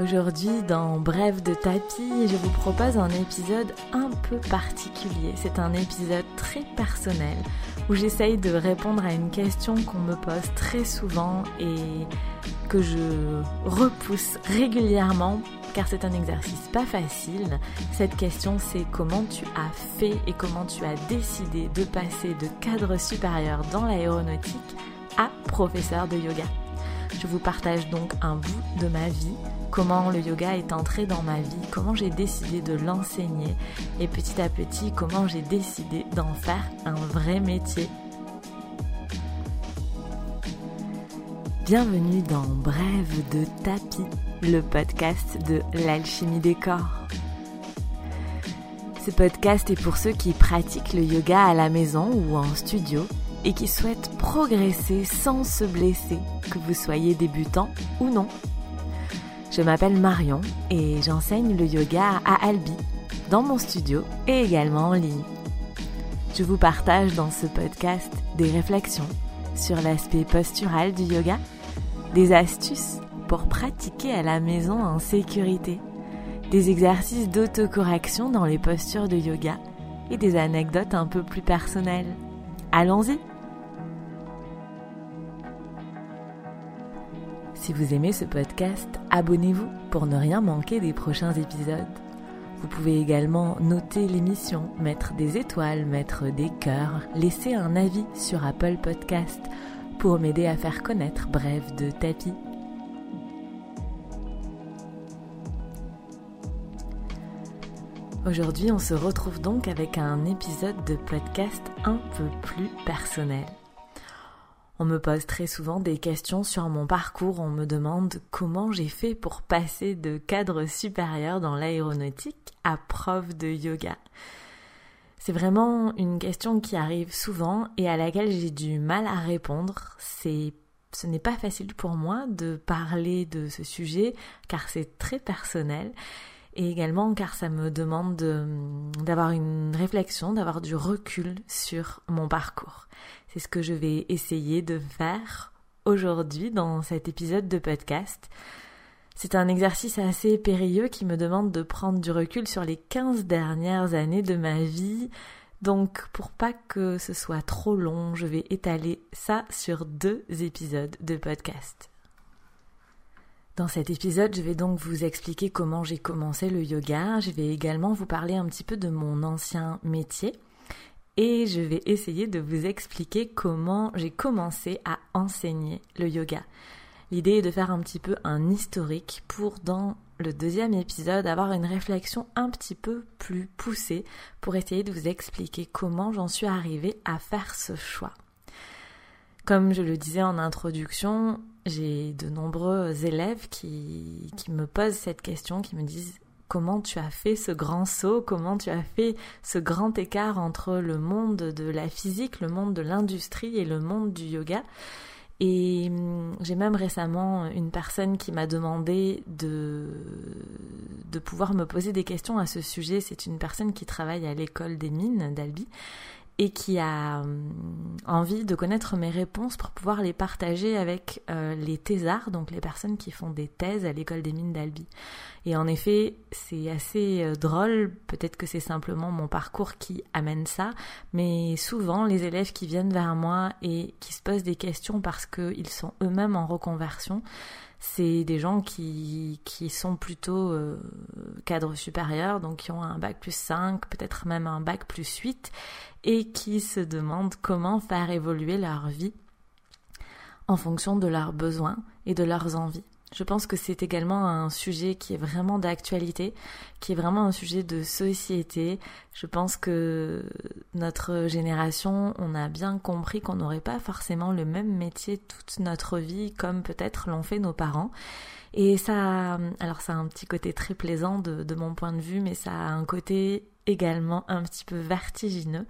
Aujourd'hui, 0.00 0.62
dans 0.66 0.98
Bref 0.98 1.42
de 1.42 1.52
tapis, 1.52 2.26
je 2.26 2.36
vous 2.36 2.48
propose 2.48 2.96
un 2.96 3.10
épisode 3.10 3.74
un 3.92 4.08
peu 4.30 4.38
particulier. 4.48 5.34
C'est 5.34 5.58
un 5.58 5.74
épisode 5.74 6.24
très 6.36 6.62
personnel 6.74 7.36
où 7.90 7.94
j'essaye 7.94 8.38
de 8.38 8.50
répondre 8.50 9.04
à 9.04 9.12
une 9.12 9.30
question 9.30 9.74
qu'on 9.74 9.98
me 9.98 10.14
pose 10.14 10.54
très 10.56 10.86
souvent 10.86 11.42
et 11.58 12.06
que 12.70 12.80
je 12.80 13.42
repousse 13.66 14.38
régulièrement 14.44 15.42
car 15.74 15.86
c'est 15.86 16.06
un 16.06 16.12
exercice 16.12 16.68
pas 16.72 16.86
facile. 16.86 17.58
Cette 17.92 18.16
question 18.16 18.56
c'est 18.58 18.86
comment 18.90 19.24
tu 19.24 19.44
as 19.54 19.70
fait 19.98 20.16
et 20.26 20.32
comment 20.32 20.64
tu 20.64 20.82
as 20.82 20.94
décidé 21.10 21.68
de 21.74 21.84
passer 21.84 22.34
de 22.40 22.46
cadre 22.60 22.98
supérieur 22.98 23.60
dans 23.70 23.84
l'aéronautique 23.84 24.76
à 25.18 25.28
professeur 25.46 26.08
de 26.08 26.16
yoga. 26.16 26.44
Je 27.20 27.26
vous 27.26 27.38
partage 27.38 27.90
donc 27.90 28.12
un 28.22 28.36
bout 28.36 28.80
de 28.80 28.88
ma 28.88 29.08
vie, 29.08 29.36
comment 29.70 30.10
le 30.10 30.20
yoga 30.20 30.56
est 30.56 30.72
entré 30.72 31.06
dans 31.06 31.22
ma 31.22 31.40
vie, 31.40 31.68
comment 31.70 31.94
j'ai 31.94 32.10
décidé 32.10 32.60
de 32.60 32.74
l'enseigner 32.74 33.54
et 34.00 34.08
petit 34.08 34.40
à 34.40 34.48
petit 34.48 34.92
comment 34.92 35.28
j'ai 35.28 35.42
décidé 35.42 36.04
d'en 36.14 36.34
faire 36.34 36.64
un 36.84 36.94
vrai 36.94 37.40
métier. 37.40 37.88
Bienvenue 41.64 42.22
dans 42.22 42.42
Brève 42.42 43.28
de 43.30 43.44
tapis, 43.62 44.06
le 44.42 44.60
podcast 44.60 45.38
de 45.46 45.62
l'alchimie 45.84 46.40
des 46.40 46.56
corps. 46.56 47.06
Ce 49.06 49.12
podcast 49.12 49.70
est 49.70 49.80
pour 49.80 49.96
ceux 49.96 50.12
qui 50.12 50.32
pratiquent 50.32 50.94
le 50.94 51.04
yoga 51.04 51.44
à 51.44 51.54
la 51.54 51.68
maison 51.68 52.10
ou 52.12 52.36
en 52.36 52.54
studio 52.54 53.06
et 53.44 53.52
qui 53.52 53.68
souhaitent 53.68 54.10
progresser 54.18 55.04
sans 55.04 55.44
se 55.44 55.64
blesser, 55.64 56.18
que 56.50 56.58
vous 56.58 56.74
soyez 56.74 57.14
débutant 57.14 57.70
ou 58.00 58.10
non. 58.10 58.26
Je 59.50 59.62
m'appelle 59.62 59.98
Marion 59.98 60.40
et 60.70 61.02
j'enseigne 61.02 61.56
le 61.56 61.66
yoga 61.66 62.20
à 62.24 62.46
Albi, 62.46 62.72
dans 63.30 63.42
mon 63.42 63.58
studio 63.58 64.04
et 64.28 64.42
également 64.42 64.90
en 64.90 64.92
ligne. 64.92 65.24
Je 66.36 66.44
vous 66.44 66.56
partage 66.56 67.14
dans 67.14 67.32
ce 67.32 67.46
podcast 67.46 68.12
des 68.38 68.48
réflexions 68.48 69.08
sur 69.56 69.80
l'aspect 69.82 70.24
postural 70.24 70.92
du 70.92 71.02
yoga, 71.02 71.36
des 72.14 72.32
astuces 72.32 72.98
pour 73.26 73.48
pratiquer 73.48 74.12
à 74.12 74.22
la 74.22 74.38
maison 74.38 74.80
en 74.80 75.00
sécurité, 75.00 75.80
des 76.52 76.70
exercices 76.70 77.28
d'autocorrection 77.28 78.30
dans 78.30 78.44
les 78.44 78.58
postures 78.58 79.08
de 79.08 79.16
yoga 79.16 79.58
et 80.12 80.16
des 80.16 80.36
anecdotes 80.36 80.94
un 80.94 81.06
peu 81.06 81.24
plus 81.24 81.42
personnelles. 81.42 82.14
Allons-y 82.70 83.18
Si 87.70 87.76
vous 87.76 87.94
aimez 87.94 88.12
ce 88.12 88.24
podcast, 88.24 88.88
abonnez-vous 89.10 89.68
pour 89.92 90.04
ne 90.04 90.16
rien 90.16 90.40
manquer 90.40 90.80
des 90.80 90.92
prochains 90.92 91.32
épisodes. 91.34 91.86
Vous 92.60 92.66
pouvez 92.66 92.98
également 92.98 93.56
noter 93.60 94.08
l'émission, 94.08 94.70
mettre 94.80 95.14
des 95.14 95.38
étoiles, 95.38 95.86
mettre 95.86 96.32
des 96.32 96.50
cœurs, 96.58 97.02
laisser 97.14 97.54
un 97.54 97.76
avis 97.76 98.04
sur 98.12 98.44
Apple 98.44 98.76
Podcast 98.82 99.40
pour 100.00 100.18
m'aider 100.18 100.48
à 100.48 100.56
faire 100.56 100.82
connaître 100.82 101.28
Bref 101.28 101.76
de 101.76 101.92
Tapis. 101.92 102.34
Aujourd'hui, 108.26 108.72
on 108.72 108.80
se 108.80 108.94
retrouve 108.94 109.40
donc 109.40 109.68
avec 109.68 109.96
un 109.96 110.24
épisode 110.24 110.84
de 110.86 110.96
podcast 110.96 111.62
un 111.84 112.00
peu 112.16 112.26
plus 112.42 112.68
personnel. 112.84 113.46
On 114.82 114.86
me 114.86 114.98
pose 114.98 115.26
très 115.26 115.46
souvent 115.46 115.78
des 115.78 115.98
questions 115.98 116.42
sur 116.42 116.70
mon 116.70 116.86
parcours, 116.86 117.38
on 117.38 117.50
me 117.50 117.66
demande 117.66 118.14
comment 118.30 118.72
j'ai 118.72 118.88
fait 118.88 119.14
pour 119.14 119.42
passer 119.42 119.94
de 119.94 120.16
cadre 120.16 120.64
supérieur 120.64 121.38
dans 121.38 121.54
l'aéronautique 121.54 122.54
à 122.64 122.78
prof 122.78 123.36
de 123.36 123.48
yoga. 123.48 123.98
C'est 125.18 125.32
vraiment 125.32 125.94
une 125.98 126.18
question 126.18 126.60
qui 126.60 126.76
arrive 126.76 127.14
souvent 127.14 127.68
et 127.76 127.90
à 127.90 127.98
laquelle 127.98 128.30
j'ai 128.30 128.50
du 128.50 128.78
mal 128.78 129.06
à 129.06 129.16
répondre. 129.16 129.96
C'est 129.98 130.54
ce 130.92 131.06
n'est 131.06 131.18
pas 131.18 131.36
facile 131.36 131.74
pour 131.74 131.90
moi 131.90 132.24
de 132.30 132.56
parler 132.56 133.26
de 133.26 133.48
ce 133.48 133.64
sujet 133.64 134.14
car 134.48 134.70
c'est 134.70 134.96
très 134.96 135.18
personnel 135.18 135.92
et 136.54 136.70
également 136.70 137.12
car 137.12 137.34
ça 137.34 137.50
me 137.50 137.70
demande 137.70 138.16
d'avoir 139.04 139.30
une 139.32 139.76
réflexion, 139.76 140.32
d'avoir 140.32 140.62
du 140.62 140.74
recul 140.74 141.34
sur 141.46 142.00
mon 142.08 142.28
parcours. 142.28 142.88
C'est 143.32 143.38
ce 143.38 143.46
que 143.46 143.62
je 143.62 143.74
vais 143.74 144.06
essayer 144.08 144.60
de 144.60 144.80
faire 144.80 145.52
aujourd'hui 145.84 146.50
dans 146.50 146.82
cet 146.82 147.06
épisode 147.06 147.46
de 147.46 147.60
podcast. 147.60 148.28
C'est 149.14 149.36
un 149.36 149.46
exercice 149.46 149.98
assez 149.98 150.36
périlleux 150.36 150.88
qui 150.88 151.04
me 151.04 151.16
demande 151.16 151.52
de 151.52 151.62
prendre 151.62 152.00
du 152.00 152.10
recul 152.10 152.48
sur 152.48 152.64
les 152.64 152.76
15 152.76 153.26
dernières 153.26 153.94
années 153.94 154.22
de 154.22 154.34
ma 154.34 154.58
vie. 154.64 155.10
Donc 155.62 156.08
pour 156.12 156.32
pas 156.32 156.52
que 156.52 156.98
ce 156.98 157.12
soit 157.12 157.42
trop 157.42 157.76
long, 157.76 158.16
je 158.16 158.26
vais 158.26 158.46
étaler 158.50 159.00
ça 159.12 159.44
sur 159.48 159.84
deux 159.84 160.24
épisodes 160.28 160.96
de 161.00 161.16
podcast. 161.16 161.88
Dans 163.54 163.68
cet 163.68 163.90
épisode, 163.90 164.34
je 164.34 164.42
vais 164.42 164.56
donc 164.56 164.80
vous 164.80 165.04
expliquer 165.04 165.50
comment 165.50 165.84
j'ai 165.84 165.98
commencé 165.98 166.50
le 166.50 166.64
yoga. 166.64 167.20
Je 167.20 167.30
vais 167.30 167.46
également 167.50 167.92
vous 167.92 168.06
parler 168.06 168.34
un 168.34 168.46
petit 168.46 168.64
peu 168.64 168.76
de 168.76 168.88
mon 168.88 169.22
ancien 169.22 169.78
métier 169.84 170.32
et 171.16 171.46
je 171.46 171.60
vais 171.60 171.82
essayer 171.86 172.26
de 172.26 172.38
vous 172.38 172.66
expliquer 172.66 173.28
comment 173.28 173.92
j'ai 173.94 174.10
commencé 174.10 174.80
à 174.84 174.98
enseigner 175.14 175.82
le 175.98 176.08
yoga. 176.08 176.42
L'idée 177.10 177.38
est 177.38 177.42
de 177.42 177.50
faire 177.50 177.70
un 177.70 177.80
petit 177.80 177.98
peu 177.98 178.14
un 178.22 178.50
historique 178.50 179.22
pour 179.26 179.58
dans 179.64 179.96
le 180.18 180.32
deuxième 180.32 180.74
épisode 180.74 181.26
avoir 181.26 181.52
une 181.52 181.66
réflexion 181.66 182.26
un 182.36 182.50
petit 182.50 182.74
peu 182.74 183.04
plus 183.18 183.48
poussée 183.56 184.04
pour 184.40 184.54
essayer 184.54 184.84
de 184.84 184.92
vous 184.92 185.08
expliquer 185.08 185.66
comment 185.66 186.12
j'en 186.12 186.28
suis 186.28 186.46
arrivée 186.46 187.00
à 187.04 187.18
faire 187.18 187.54
ce 187.54 187.74
choix. 187.74 188.14
Comme 189.44 189.72
je 189.72 189.82
le 189.82 189.96
disais 189.96 190.22
en 190.22 190.38
introduction, 190.38 191.40
j'ai 191.66 192.12
de 192.12 192.28
nombreux 192.28 193.04
élèves 193.04 193.48
qui, 193.48 194.30
qui 194.36 194.50
me 194.52 194.66
posent 194.66 194.94
cette 194.94 195.22
question, 195.22 195.62
qui 195.62 195.74
me 195.74 195.82
disent 195.82 196.20
comment 196.50 196.80
tu 196.80 196.98
as 196.98 197.10
fait 197.10 197.36
ce 197.36 197.52
grand 197.52 197.84
saut, 197.84 198.20
comment 198.20 198.58
tu 198.58 198.70
as 198.70 198.82
fait 198.82 199.14
ce 199.44 199.58
grand 199.58 199.96
écart 199.96 200.36
entre 200.38 200.78
le 200.78 200.98
monde 200.98 201.36
de 201.36 201.70
la 201.70 201.88
physique, 201.88 202.40
le 202.40 202.48
monde 202.48 202.74
de 202.74 202.82
l'industrie 202.82 203.56
et 203.56 203.64
le 203.64 203.78
monde 203.78 204.12
du 204.12 204.24
yoga. 204.24 204.64
Et 205.38 205.86
hum, 205.88 206.36
j'ai 206.40 206.56
même 206.56 206.74
récemment 206.74 207.46
une 207.46 207.70
personne 207.70 208.18
qui 208.18 208.32
m'a 208.32 208.48
demandé 208.48 209.22
de, 209.28 209.86
de 211.12 211.18
pouvoir 211.20 211.54
me 211.54 211.64
poser 211.64 211.92
des 211.92 212.04
questions 212.04 212.36
à 212.36 212.46
ce 212.46 212.60
sujet. 212.60 213.00
C'est 213.00 213.26
une 213.26 213.38
personne 213.38 213.72
qui 213.72 213.86
travaille 213.86 214.26
à 214.26 214.34
l'école 214.34 214.76
des 214.76 214.90
mines 214.90 215.32
d'Albi 215.32 215.68
et 216.40 216.48
qui 216.48 216.78
a 216.78 217.20
euh, 217.20 217.38
envie 218.06 218.46
de 218.46 218.54
connaître 218.54 218.96
mes 218.96 219.10
réponses 219.10 219.58
pour 219.58 219.72
pouvoir 219.72 220.00
les 220.00 220.14
partager 220.14 220.78
avec 220.78 221.22
euh, 221.28 221.54
les 221.54 221.76
thésards, 221.76 222.30
donc 222.30 222.50
les 222.50 222.62
personnes 222.62 222.96
qui 222.96 223.10
font 223.10 223.28
des 223.28 223.46
thèses 223.46 223.84
à 223.84 223.92
l'école 223.92 224.22
des 224.22 224.32
mines 224.32 224.54
d'Albi. 224.54 224.86
Et 225.44 225.54
en 225.54 225.66
effet, 225.66 226.16
c'est 226.32 226.70
assez 226.70 227.22
euh, 227.22 227.34
drôle, 227.34 227.94
peut-être 228.06 228.38
que 228.38 228.46
c'est 228.46 228.58
simplement 228.58 229.10
mon 229.10 229.28
parcours 229.28 229.76
qui 229.76 230.02
amène 230.14 230.46
ça, 230.46 230.70
mais 231.12 231.56
souvent 231.58 232.06
les 232.06 232.24
élèves 232.24 232.54
qui 232.54 232.66
viennent 232.66 232.92
vers 232.94 233.14
moi 233.14 233.50
et 233.60 233.94
qui 234.00 234.14
se 234.14 234.22
posent 234.22 234.42
des 234.42 234.56
questions 234.56 235.02
parce 235.02 235.26
qu'ils 235.26 235.68
sont 235.68 235.92
eux-mêmes 236.02 236.36
en 236.36 236.46
reconversion, 236.46 237.22
c'est 237.80 238.24
des 238.24 238.38
gens 238.38 238.60
qui, 238.60 239.40
qui 239.44 239.70
sont 239.70 239.96
plutôt 239.96 240.52
euh, 240.52 240.78
cadre 241.46 241.74
supérieur, 241.74 242.38
donc 242.38 242.58
qui 242.58 242.72
ont 242.72 242.82
un 242.82 242.98
bac 242.98 243.18
plus 243.18 243.34
5, 243.34 243.86
peut-être 243.86 244.26
même 244.26 244.46
un 244.46 244.60
bac 244.60 244.86
plus 244.86 245.16
8, 245.16 245.50
et 246.04 246.30
qui 246.30 246.60
se 246.60 246.80
demandent 246.80 247.34
comment 247.40 247.80
faire 247.80 248.10
évoluer 248.10 248.58
leur 248.58 248.88
vie 248.88 249.14
en 250.46 250.56
fonction 250.56 250.96
de 250.96 251.06
leurs 251.06 251.32
besoins 251.32 251.78
et 252.04 252.14
de 252.14 252.22
leurs 252.22 252.54
envies. 252.56 252.84
Je 253.12 253.24
pense 253.24 253.48
que 253.48 253.56
c'est 253.56 253.82
également 253.82 254.28
un 254.28 254.50
sujet 254.50 254.94
qui 254.94 255.14
est 255.14 255.16
vraiment 255.16 255.58
d'actualité, 255.58 256.32
qui 256.78 256.92
est 256.92 256.94
vraiment 256.94 257.24
un 257.24 257.32
sujet 257.32 257.64
de 257.64 257.82
société. 257.82 258.78
Je 259.12 259.26
pense 259.26 259.56
que 259.56 260.24
notre 260.74 261.26
génération, 261.26 262.14
on 262.18 262.36
a 262.36 262.48
bien 262.48 262.78
compris 262.78 263.20
qu'on 263.20 263.34
n'aurait 263.34 263.60
pas 263.60 263.80
forcément 263.80 264.30
le 264.30 264.44
même 264.44 264.76
métier 264.76 265.18
toute 265.18 265.58
notre 265.58 265.98
vie 265.98 266.32
comme 266.34 266.62
peut-être 266.62 267.10
l'ont 267.10 267.24
fait 267.24 267.40
nos 267.40 267.52
parents. 267.52 267.90
Et 268.54 268.76
ça, 268.76 269.38
alors 269.58 269.80
ça 269.80 269.94
a 269.94 269.96
un 269.96 270.06
petit 270.06 270.26
côté 270.26 270.52
très 270.52 270.74
plaisant 270.74 271.18
de, 271.18 271.42
de 271.42 271.54
mon 271.56 271.74
point 271.74 271.92
de 271.92 272.00
vue, 272.00 272.20
mais 272.20 272.34
ça 272.34 272.52
a 272.52 272.70
un 272.70 272.84
côté 272.84 273.48
également 273.66 274.24
un 274.28 274.44
petit 274.44 274.64
peu 274.64 274.78
vertigineux. 274.78 275.66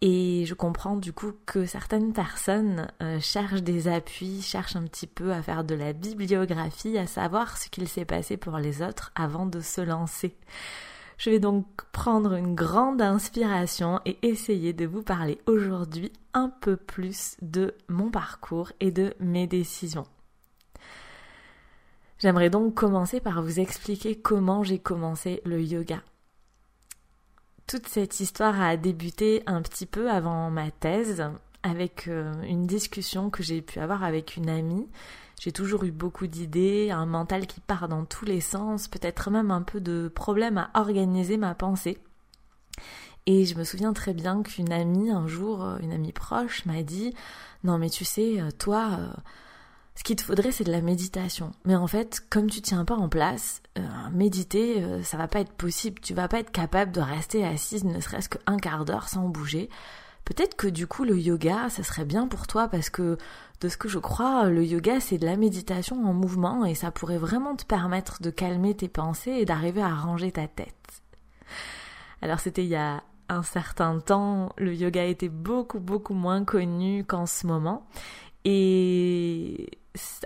Et 0.00 0.44
je 0.46 0.54
comprends 0.54 0.96
du 0.96 1.12
coup 1.12 1.32
que 1.46 1.64
certaines 1.64 2.12
personnes 2.12 2.88
euh, 3.02 3.18
cherchent 3.20 3.62
des 3.62 3.88
appuis, 3.88 4.42
cherchent 4.42 4.76
un 4.76 4.84
petit 4.84 5.06
peu 5.06 5.32
à 5.32 5.40
faire 5.40 5.64
de 5.64 5.74
la 5.74 5.92
bibliographie, 5.92 6.98
à 6.98 7.06
savoir 7.06 7.56
ce 7.56 7.68
qu'il 7.68 7.88
s'est 7.88 8.04
passé 8.04 8.36
pour 8.36 8.58
les 8.58 8.82
autres 8.82 9.12
avant 9.14 9.46
de 9.46 9.60
se 9.60 9.80
lancer. 9.80 10.36
Je 11.16 11.30
vais 11.30 11.38
donc 11.38 11.66
prendre 11.92 12.34
une 12.34 12.54
grande 12.54 13.00
inspiration 13.00 14.00
et 14.04 14.18
essayer 14.22 14.72
de 14.72 14.84
vous 14.84 15.02
parler 15.02 15.40
aujourd'hui 15.46 16.12
un 16.34 16.48
peu 16.48 16.76
plus 16.76 17.36
de 17.40 17.74
mon 17.88 18.10
parcours 18.10 18.72
et 18.80 18.90
de 18.90 19.14
mes 19.20 19.46
décisions. 19.46 20.06
J'aimerais 22.18 22.50
donc 22.50 22.74
commencer 22.74 23.20
par 23.20 23.42
vous 23.42 23.60
expliquer 23.60 24.16
comment 24.16 24.62
j'ai 24.62 24.78
commencé 24.78 25.40
le 25.44 25.62
yoga. 25.62 26.02
Toute 27.66 27.88
cette 27.88 28.20
histoire 28.20 28.60
a 28.60 28.76
débuté 28.76 29.42
un 29.46 29.62
petit 29.62 29.86
peu 29.86 30.10
avant 30.10 30.50
ma 30.50 30.70
thèse 30.70 31.24
avec 31.62 32.08
euh, 32.08 32.32
une 32.42 32.66
discussion 32.66 33.30
que 33.30 33.42
j'ai 33.42 33.62
pu 33.62 33.78
avoir 33.78 34.04
avec 34.04 34.36
une 34.36 34.50
amie. 34.50 34.86
J'ai 35.40 35.50
toujours 35.50 35.84
eu 35.84 35.90
beaucoup 35.90 36.26
d'idées, 36.26 36.90
un 36.90 37.06
mental 37.06 37.46
qui 37.46 37.60
part 37.60 37.88
dans 37.88 38.04
tous 38.04 38.26
les 38.26 38.42
sens, 38.42 38.86
peut-être 38.86 39.30
même 39.30 39.50
un 39.50 39.62
peu 39.62 39.80
de 39.80 40.12
problème 40.14 40.58
à 40.58 40.70
organiser 40.74 41.38
ma 41.38 41.54
pensée. 41.54 41.98
Et 43.26 43.46
je 43.46 43.56
me 43.56 43.64
souviens 43.64 43.94
très 43.94 44.12
bien 44.12 44.42
qu'une 44.42 44.72
amie, 44.72 45.10
un 45.10 45.26
jour, 45.26 45.64
euh, 45.64 45.78
une 45.80 45.92
amie 45.92 46.12
proche, 46.12 46.66
m'a 46.66 46.82
dit 46.82 47.14
Non, 47.64 47.78
mais 47.78 47.88
tu 47.88 48.04
sais, 48.04 48.42
euh, 48.42 48.50
toi, 48.50 48.98
ce 49.96 50.02
qu'il 50.02 50.16
te 50.16 50.22
faudrait, 50.22 50.50
c'est 50.50 50.64
de 50.64 50.72
la 50.72 50.80
méditation. 50.80 51.52
Mais 51.64 51.76
en 51.76 51.86
fait, 51.86 52.20
comme 52.28 52.50
tu 52.50 52.60
tiens 52.60 52.84
pas 52.84 52.96
en 52.96 53.08
place, 53.08 53.62
méditer, 54.12 54.84
ça 55.02 55.16
va 55.16 55.28
pas 55.28 55.40
être 55.40 55.52
possible. 55.52 56.00
Tu 56.00 56.14
vas 56.14 56.26
pas 56.26 56.40
être 56.40 56.50
capable 56.50 56.90
de 56.90 57.00
rester 57.00 57.46
assise 57.46 57.84
ne 57.84 58.00
serait-ce 58.00 58.28
qu'un 58.28 58.56
quart 58.56 58.84
d'heure 58.84 59.08
sans 59.08 59.28
bouger 59.28 59.70
peut-être 60.24 60.56
que 60.56 60.66
du 60.66 60.86
coup 60.86 61.04
le 61.04 61.18
yoga, 61.18 61.68
ça 61.68 61.82
serait 61.82 62.04
bien 62.04 62.26
pour 62.26 62.46
toi 62.46 62.68
parce 62.68 62.90
que 62.90 63.18
de 63.60 63.68
ce 63.68 63.76
que 63.76 63.88
je 63.88 63.98
crois, 63.98 64.48
le 64.48 64.64
yoga 64.64 65.00
c'est 65.00 65.18
de 65.18 65.26
la 65.26 65.36
méditation 65.36 66.04
en 66.04 66.12
mouvement 66.12 66.64
et 66.64 66.74
ça 66.74 66.90
pourrait 66.90 67.18
vraiment 67.18 67.56
te 67.56 67.64
permettre 67.64 68.22
de 68.22 68.30
calmer 68.30 68.74
tes 68.74 68.88
pensées 68.88 69.32
et 69.32 69.44
d'arriver 69.44 69.82
à 69.82 69.94
ranger 69.94 70.32
ta 70.32 70.48
tête. 70.48 71.02
Alors 72.22 72.40
c'était 72.40 72.64
il 72.64 72.70
y 72.70 72.76
a 72.76 73.02
un 73.28 73.42
certain 73.42 73.98
temps, 74.00 74.52
le 74.56 74.74
yoga 74.74 75.04
était 75.04 75.28
beaucoup 75.28 75.80
beaucoup 75.80 76.14
moins 76.14 76.44
connu 76.44 77.04
qu'en 77.04 77.26
ce 77.26 77.46
moment 77.46 77.86
et 78.44 79.70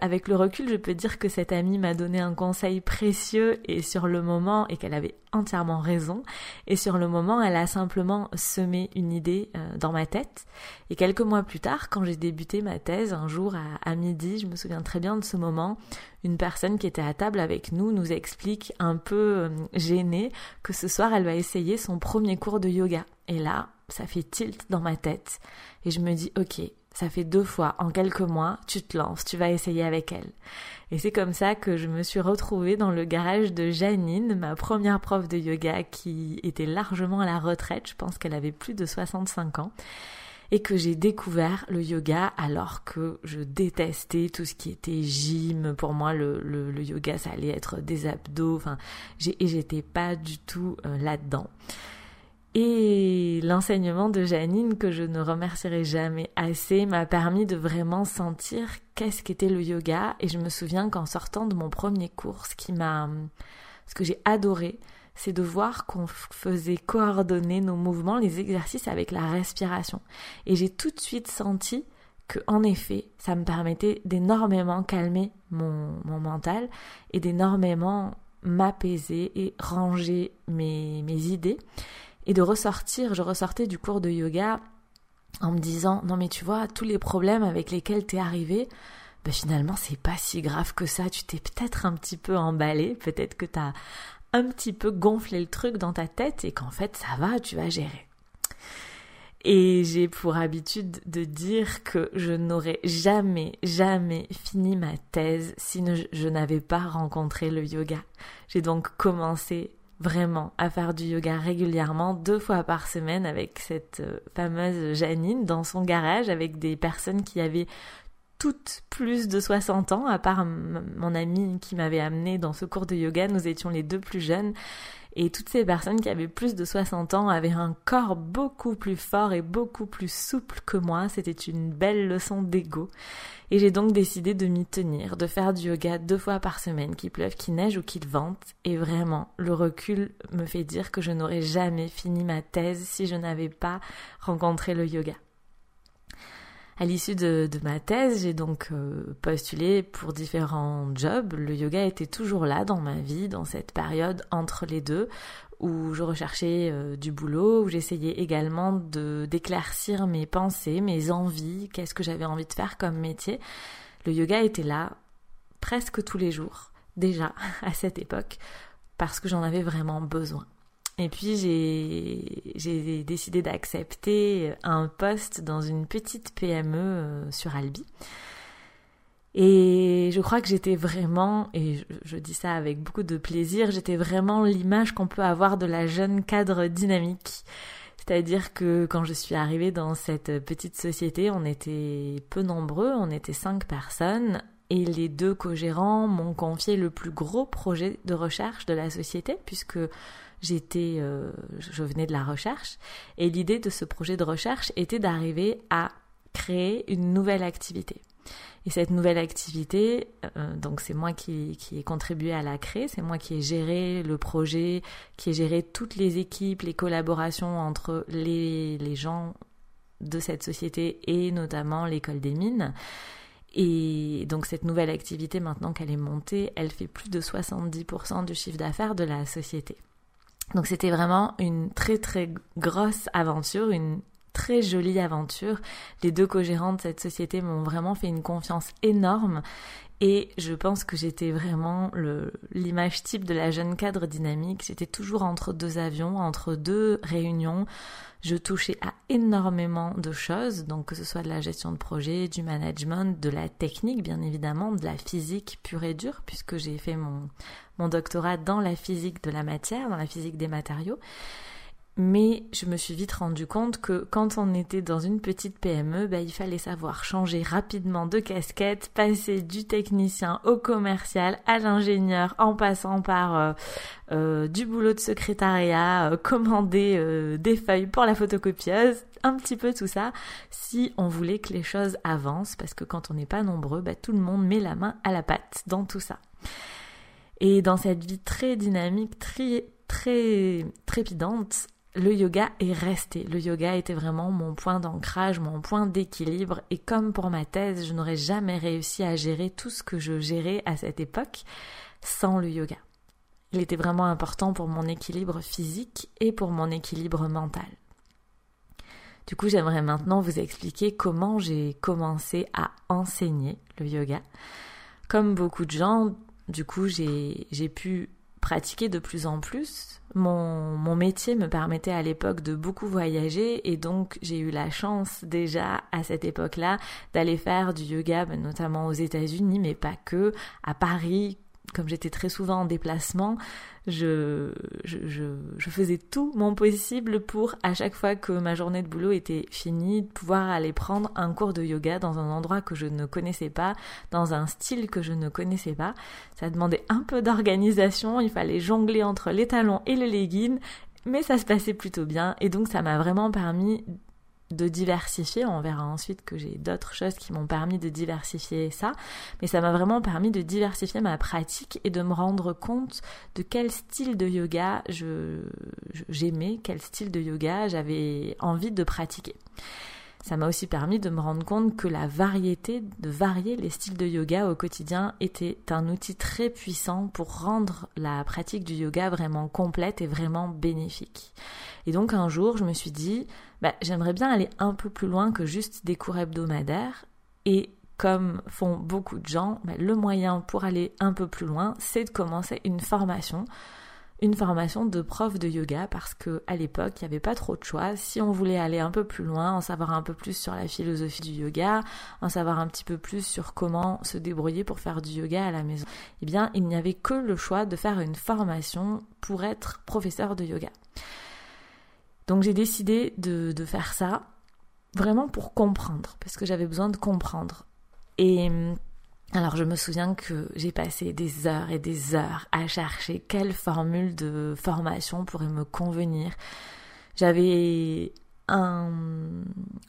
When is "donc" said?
108.61-108.89, 133.71-133.93, 148.35-148.69, 210.57-210.81, 224.29-224.47, 230.55-230.67, 250.67-250.87, 323.77-324.19, 352.49-352.69, 381.91-382.13, 412.29-412.43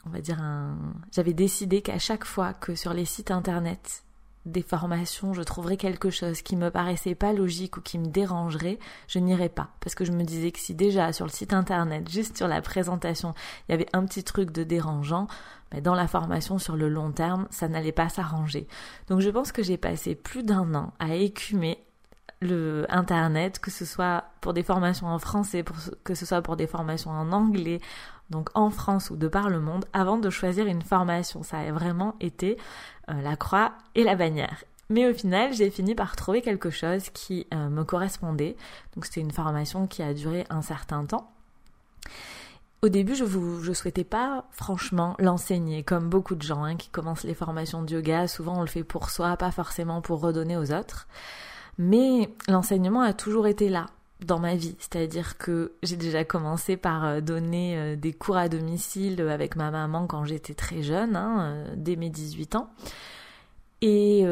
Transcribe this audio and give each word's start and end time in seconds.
on 0.06 0.10
va 0.10 0.20
dire 0.20 0.40
un, 0.40 0.78
j'avais 1.12 1.34
décidé 1.34 1.82
qu'à 1.82 1.98
chaque 1.98 2.24
fois 2.24 2.54
que 2.54 2.74
sur 2.74 2.94
les 2.94 3.04
sites 3.04 3.30
internet 3.30 4.04
des 4.46 4.62
formations, 4.62 5.34
je 5.34 5.42
trouverais 5.42 5.76
quelque 5.76 6.10
chose 6.10 6.40
qui 6.40 6.56
me 6.56 6.70
paraissait 6.70 7.14
pas 7.14 7.32
logique 7.32 7.76
ou 7.76 7.80
qui 7.80 7.98
me 7.98 8.06
dérangerait, 8.06 8.78
je 9.06 9.18
n'irais 9.18 9.50
pas. 9.50 9.68
Parce 9.80 9.94
que 9.94 10.04
je 10.04 10.12
me 10.12 10.24
disais 10.24 10.50
que 10.50 10.58
si 10.58 10.74
déjà 10.74 11.12
sur 11.12 11.26
le 11.26 11.30
site 11.30 11.52
internet, 11.52 12.08
juste 12.08 12.38
sur 12.38 12.48
la 12.48 12.62
présentation, 12.62 13.34
il 13.68 13.72
y 13.72 13.74
avait 13.74 13.88
un 13.92 14.04
petit 14.06 14.24
truc 14.24 14.50
de 14.50 14.64
dérangeant, 14.64 15.26
mais 15.72 15.82
dans 15.82 15.94
la 15.94 16.08
formation 16.08 16.58
sur 16.58 16.76
le 16.76 16.88
long 16.88 17.12
terme, 17.12 17.46
ça 17.50 17.68
n'allait 17.68 17.92
pas 17.92 18.08
s'arranger. 18.08 18.66
Donc 19.08 19.20
je 19.20 19.28
pense 19.28 19.52
que 19.52 19.62
j'ai 19.62 19.76
passé 19.76 20.14
plus 20.14 20.42
d'un 20.42 20.74
an 20.74 20.94
à 20.98 21.14
écumer 21.14 21.84
le 22.40 22.86
internet, 22.88 23.58
que 23.58 23.70
ce 23.70 23.84
soit 23.84 24.24
pour 24.40 24.54
des 24.54 24.62
formations 24.62 25.06
en 25.06 25.18
français, 25.18 25.62
que 26.04 26.14
ce 26.14 26.24
soit 26.24 26.40
pour 26.40 26.56
des 26.56 26.66
formations 26.66 27.10
en 27.10 27.32
anglais, 27.32 27.80
donc 28.30 28.48
en 28.54 28.70
France 28.70 29.10
ou 29.10 29.16
de 29.16 29.28
par 29.28 29.50
le 29.50 29.60
monde, 29.60 29.84
avant 29.92 30.16
de 30.16 30.30
choisir 30.30 30.66
une 30.66 30.82
formation. 30.82 31.42
Ça 31.42 31.58
a 31.58 31.72
vraiment 31.72 32.14
été 32.20 32.56
la 33.22 33.36
croix 33.36 33.72
et 33.94 34.04
la 34.04 34.16
bannière. 34.16 34.64
Mais 34.90 35.08
au 35.08 35.14
final, 35.14 35.52
j'ai 35.52 35.70
fini 35.70 35.94
par 35.94 36.16
trouver 36.16 36.42
quelque 36.42 36.70
chose 36.70 37.10
qui 37.10 37.46
euh, 37.54 37.68
me 37.68 37.84
correspondait. 37.84 38.56
Donc 38.94 39.06
c'était 39.06 39.20
une 39.20 39.30
formation 39.30 39.86
qui 39.86 40.02
a 40.02 40.12
duré 40.12 40.44
un 40.50 40.62
certain 40.62 41.04
temps. 41.04 41.30
Au 42.82 42.88
début, 42.88 43.14
je 43.14 43.24
ne 43.24 43.74
souhaitais 43.74 44.04
pas 44.04 44.46
franchement 44.50 45.14
l'enseigner, 45.18 45.84
comme 45.84 46.08
beaucoup 46.08 46.34
de 46.34 46.42
gens 46.42 46.64
hein, 46.64 46.76
qui 46.76 46.88
commencent 46.88 47.24
les 47.24 47.34
formations 47.34 47.82
de 47.82 47.92
yoga. 47.92 48.26
Souvent, 48.26 48.58
on 48.58 48.62
le 48.62 48.66
fait 48.66 48.84
pour 48.84 49.10
soi, 49.10 49.36
pas 49.36 49.50
forcément 49.50 50.00
pour 50.00 50.20
redonner 50.20 50.56
aux 50.56 50.72
autres. 50.72 51.06
Mais 51.78 52.34
l'enseignement 52.48 53.02
a 53.02 53.12
toujours 53.12 53.46
été 53.46 53.68
là 53.68 53.86
dans 54.24 54.38
ma 54.38 54.54
vie. 54.54 54.76
C'est-à-dire 54.78 55.38
que 55.38 55.72
j'ai 55.82 55.96
déjà 55.96 56.24
commencé 56.24 56.76
par 56.76 57.04
euh, 57.04 57.20
donner 57.20 57.76
euh, 57.76 57.96
des 57.96 58.12
cours 58.12 58.36
à 58.36 58.48
domicile 58.48 59.20
avec 59.22 59.56
ma 59.56 59.70
maman 59.70 60.06
quand 60.06 60.24
j'étais 60.24 60.54
très 60.54 60.82
jeune, 60.82 61.16
hein, 61.16 61.40
euh, 61.40 61.74
dès 61.76 61.96
mes 61.96 62.10
18 62.10 62.56
ans. 62.56 62.70
Et 63.82 64.26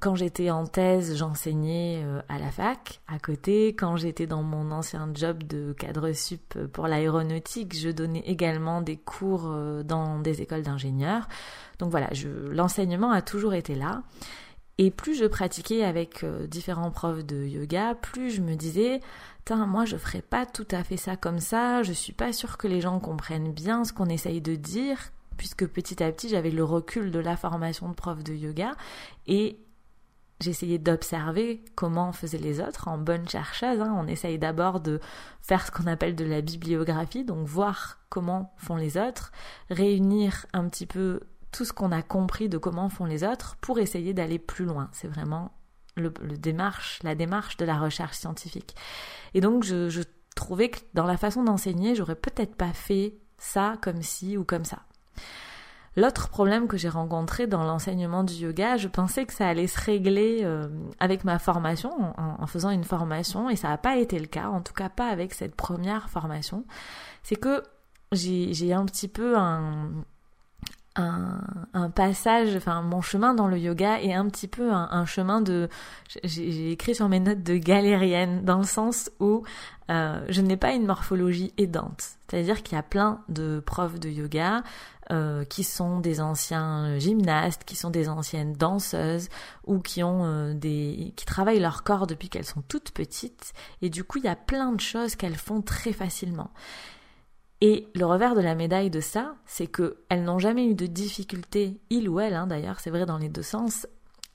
quand 0.00 0.16
j'étais 0.16 0.50
en 0.50 0.66
thèse, 0.66 1.16
j'enseignais 1.16 2.04
à 2.28 2.40
la 2.40 2.50
fac 2.50 3.00
à 3.06 3.20
côté. 3.20 3.68
Quand 3.68 3.96
j'étais 3.96 4.26
dans 4.26 4.42
mon 4.42 4.72
ancien 4.72 5.08
job 5.14 5.44
de 5.44 5.72
cadre 5.74 6.10
sup 6.10 6.58
pour 6.72 6.88
l'aéronautique, 6.88 7.78
je 7.78 7.90
donnais 7.90 8.24
également 8.26 8.82
des 8.82 8.96
cours 8.96 9.48
dans 9.84 10.18
des 10.18 10.42
écoles 10.42 10.62
d'ingénieurs. 10.62 11.28
Donc 11.78 11.92
voilà, 11.92 12.10
l'enseignement 12.50 13.12
a 13.12 13.22
toujours 13.22 13.54
été 13.54 13.76
là. 13.76 14.02
Et 14.78 14.90
plus 14.90 15.14
je 15.14 15.24
pratiquais 15.24 15.84
avec 15.84 16.24
euh, 16.24 16.46
différents 16.46 16.90
profs 16.90 17.24
de 17.24 17.44
yoga, 17.44 17.94
plus 17.94 18.30
je 18.30 18.40
me 18.40 18.56
disais, 18.56 19.00
moi 19.50 19.84
je 19.84 19.96
ferais 19.96 20.22
pas 20.22 20.46
tout 20.46 20.66
à 20.70 20.82
fait 20.82 20.96
ça 20.96 21.16
comme 21.16 21.38
ça, 21.38 21.82
je 21.82 21.92
suis 21.92 22.12
pas 22.12 22.32
sûre 22.32 22.56
que 22.56 22.66
les 22.66 22.80
gens 22.80 22.98
comprennent 22.98 23.52
bien 23.52 23.84
ce 23.84 23.92
qu'on 23.92 24.06
essaye 24.06 24.40
de 24.40 24.56
dire, 24.56 24.98
puisque 25.36 25.66
petit 25.66 26.02
à 26.02 26.10
petit 26.10 26.28
j'avais 26.28 26.50
le 26.50 26.64
recul 26.64 27.12
de 27.12 27.20
la 27.20 27.36
formation 27.36 27.88
de 27.88 27.94
prof 27.94 28.24
de 28.24 28.34
yoga 28.34 28.72
et 29.28 29.58
j'essayais 30.40 30.78
d'observer 30.78 31.64
comment 31.76 32.12
faisaient 32.12 32.38
les 32.38 32.60
autres 32.60 32.88
en 32.88 32.98
bonne 32.98 33.28
chercheuse. 33.28 33.80
Hein. 33.80 33.94
On 33.96 34.08
essaye 34.08 34.38
d'abord 34.38 34.80
de 34.80 35.00
faire 35.40 35.66
ce 35.66 35.70
qu'on 35.70 35.86
appelle 35.86 36.16
de 36.16 36.24
la 36.24 36.40
bibliographie, 36.40 37.24
donc 37.24 37.46
voir 37.46 37.98
comment 38.08 38.52
font 38.56 38.76
les 38.76 38.96
autres, 38.96 39.32
réunir 39.70 40.46
un 40.52 40.68
petit 40.68 40.86
peu 40.86 41.20
tout 41.54 41.64
ce 41.64 41.72
qu'on 41.72 41.92
a 41.92 42.02
compris 42.02 42.48
de 42.48 42.58
comment 42.58 42.88
font 42.88 43.04
les 43.04 43.22
autres 43.22 43.56
pour 43.60 43.78
essayer 43.78 44.12
d'aller 44.12 44.40
plus 44.40 44.64
loin. 44.64 44.88
C'est 44.90 45.06
vraiment 45.06 45.52
le, 45.96 46.10
démarche, 46.10 46.98
la 47.04 47.14
démarche 47.14 47.56
de 47.56 47.64
la 47.64 47.78
recherche 47.78 48.16
scientifique. 48.16 48.74
Et 49.34 49.40
donc 49.40 49.62
je, 49.62 50.02
trouvais 50.34 50.68
que 50.68 50.80
dans 50.94 51.06
la 51.06 51.16
façon 51.16 51.44
d'enseigner, 51.44 51.94
j'aurais 51.94 52.16
peut-être 52.16 52.56
pas 52.56 52.72
fait 52.72 53.14
ça 53.38 53.76
comme 53.80 54.02
ci 54.02 54.36
ou 54.36 54.42
comme 54.42 54.64
ça. 54.64 54.80
L'autre 55.96 56.28
problème 56.28 56.66
que 56.66 56.76
j'ai 56.76 56.88
rencontré 56.88 57.46
dans 57.46 57.62
l'enseignement 57.62 58.24
du 58.24 58.34
yoga, 58.34 58.76
je 58.76 58.88
pensais 58.88 59.24
que 59.24 59.32
ça 59.32 59.46
allait 59.46 59.68
se 59.68 59.80
régler 59.80 60.40
euh, 60.42 60.66
avec 60.98 61.22
ma 61.22 61.38
formation, 61.38 61.92
en, 62.18 62.46
faisant 62.48 62.70
une 62.70 62.82
formation, 62.82 63.48
et 63.48 63.54
ça 63.54 63.68
n'a 63.68 63.78
pas 63.78 63.96
été 63.96 64.18
le 64.18 64.26
cas, 64.26 64.48
en 64.48 64.60
tout 64.60 64.72
cas 64.72 64.88
pas 64.88 65.06
avec 65.06 65.32
cette 65.32 65.54
première 65.54 66.10
formation. 66.10 66.64
C'est 67.22 67.36
que 67.36 67.62
j'ai 68.10 68.72
un 68.72 68.84
petit 68.86 69.06
peu 69.06 69.38
un, 69.38 70.04
un, 70.96 71.90
passage, 71.90 72.56
enfin 72.56 72.82
mon 72.82 73.00
chemin 73.00 73.34
dans 73.34 73.48
le 73.48 73.58
yoga 73.58 74.00
est 74.00 74.12
un 74.12 74.28
petit 74.28 74.48
peu 74.48 74.72
un, 74.72 75.06
chemin 75.06 75.40
de, 75.40 75.68
j'ai 76.22 76.70
écrit 76.70 76.94
sur 76.94 77.08
mes 77.08 77.20
notes 77.20 77.42
de 77.42 77.56
galérienne, 77.56 78.44
dans 78.44 78.58
le 78.58 78.64
sens 78.64 79.10
où 79.20 79.42
euh, 79.90 80.24
je 80.28 80.40
n'ai 80.40 80.56
pas 80.56 80.72
une 80.72 80.86
morphologie 80.86 81.52
aidante. 81.58 82.16
C'est-à-dire 82.28 82.62
qu'il 82.62 82.76
y 82.76 82.78
a 82.78 82.82
plein 82.82 83.20
de 83.28 83.62
profs 83.64 84.00
de 84.00 84.08
yoga 84.08 84.62
euh, 85.12 85.44
qui 85.44 85.64
sont 85.64 86.00
des 86.00 86.20
anciens 86.20 86.98
gymnastes, 86.98 87.64
qui 87.64 87.76
sont 87.76 87.90
des 87.90 88.08
anciennes 88.08 88.54
danseuses 88.54 89.28
ou 89.66 89.80
qui 89.80 90.02
ont 90.02 90.24
euh, 90.24 90.54
des, 90.54 91.12
qui 91.16 91.26
travaillent 91.26 91.60
leur 91.60 91.82
corps 91.82 92.06
depuis 92.06 92.28
qu'elles 92.28 92.46
sont 92.46 92.62
toutes 92.68 92.92
petites. 92.92 93.52
Et 93.82 93.90
du 93.90 94.04
coup, 94.04 94.18
il 94.18 94.24
y 94.24 94.28
a 94.28 94.36
plein 94.36 94.72
de 94.72 94.80
choses 94.80 95.16
qu'elles 95.16 95.36
font 95.36 95.60
très 95.60 95.92
facilement. 95.92 96.50
Et 97.60 97.88
le 97.94 98.04
revers 98.04 98.34
de 98.34 98.40
la 98.40 98.54
médaille 98.54 98.90
de 98.90 99.00
ça, 99.00 99.36
c'est 99.46 99.66
qu'elles 99.66 100.24
n'ont 100.24 100.38
jamais 100.38 100.66
eu 100.66 100.74
de 100.74 100.86
difficultés, 100.86 101.80
il 101.90 102.08
ou 102.08 102.20
elle 102.20 102.34
hein, 102.34 102.46
d'ailleurs, 102.46 102.80
c'est 102.80 102.90
vrai 102.90 103.06
dans 103.06 103.18
les 103.18 103.28
deux 103.28 103.42
sens, 103.42 103.86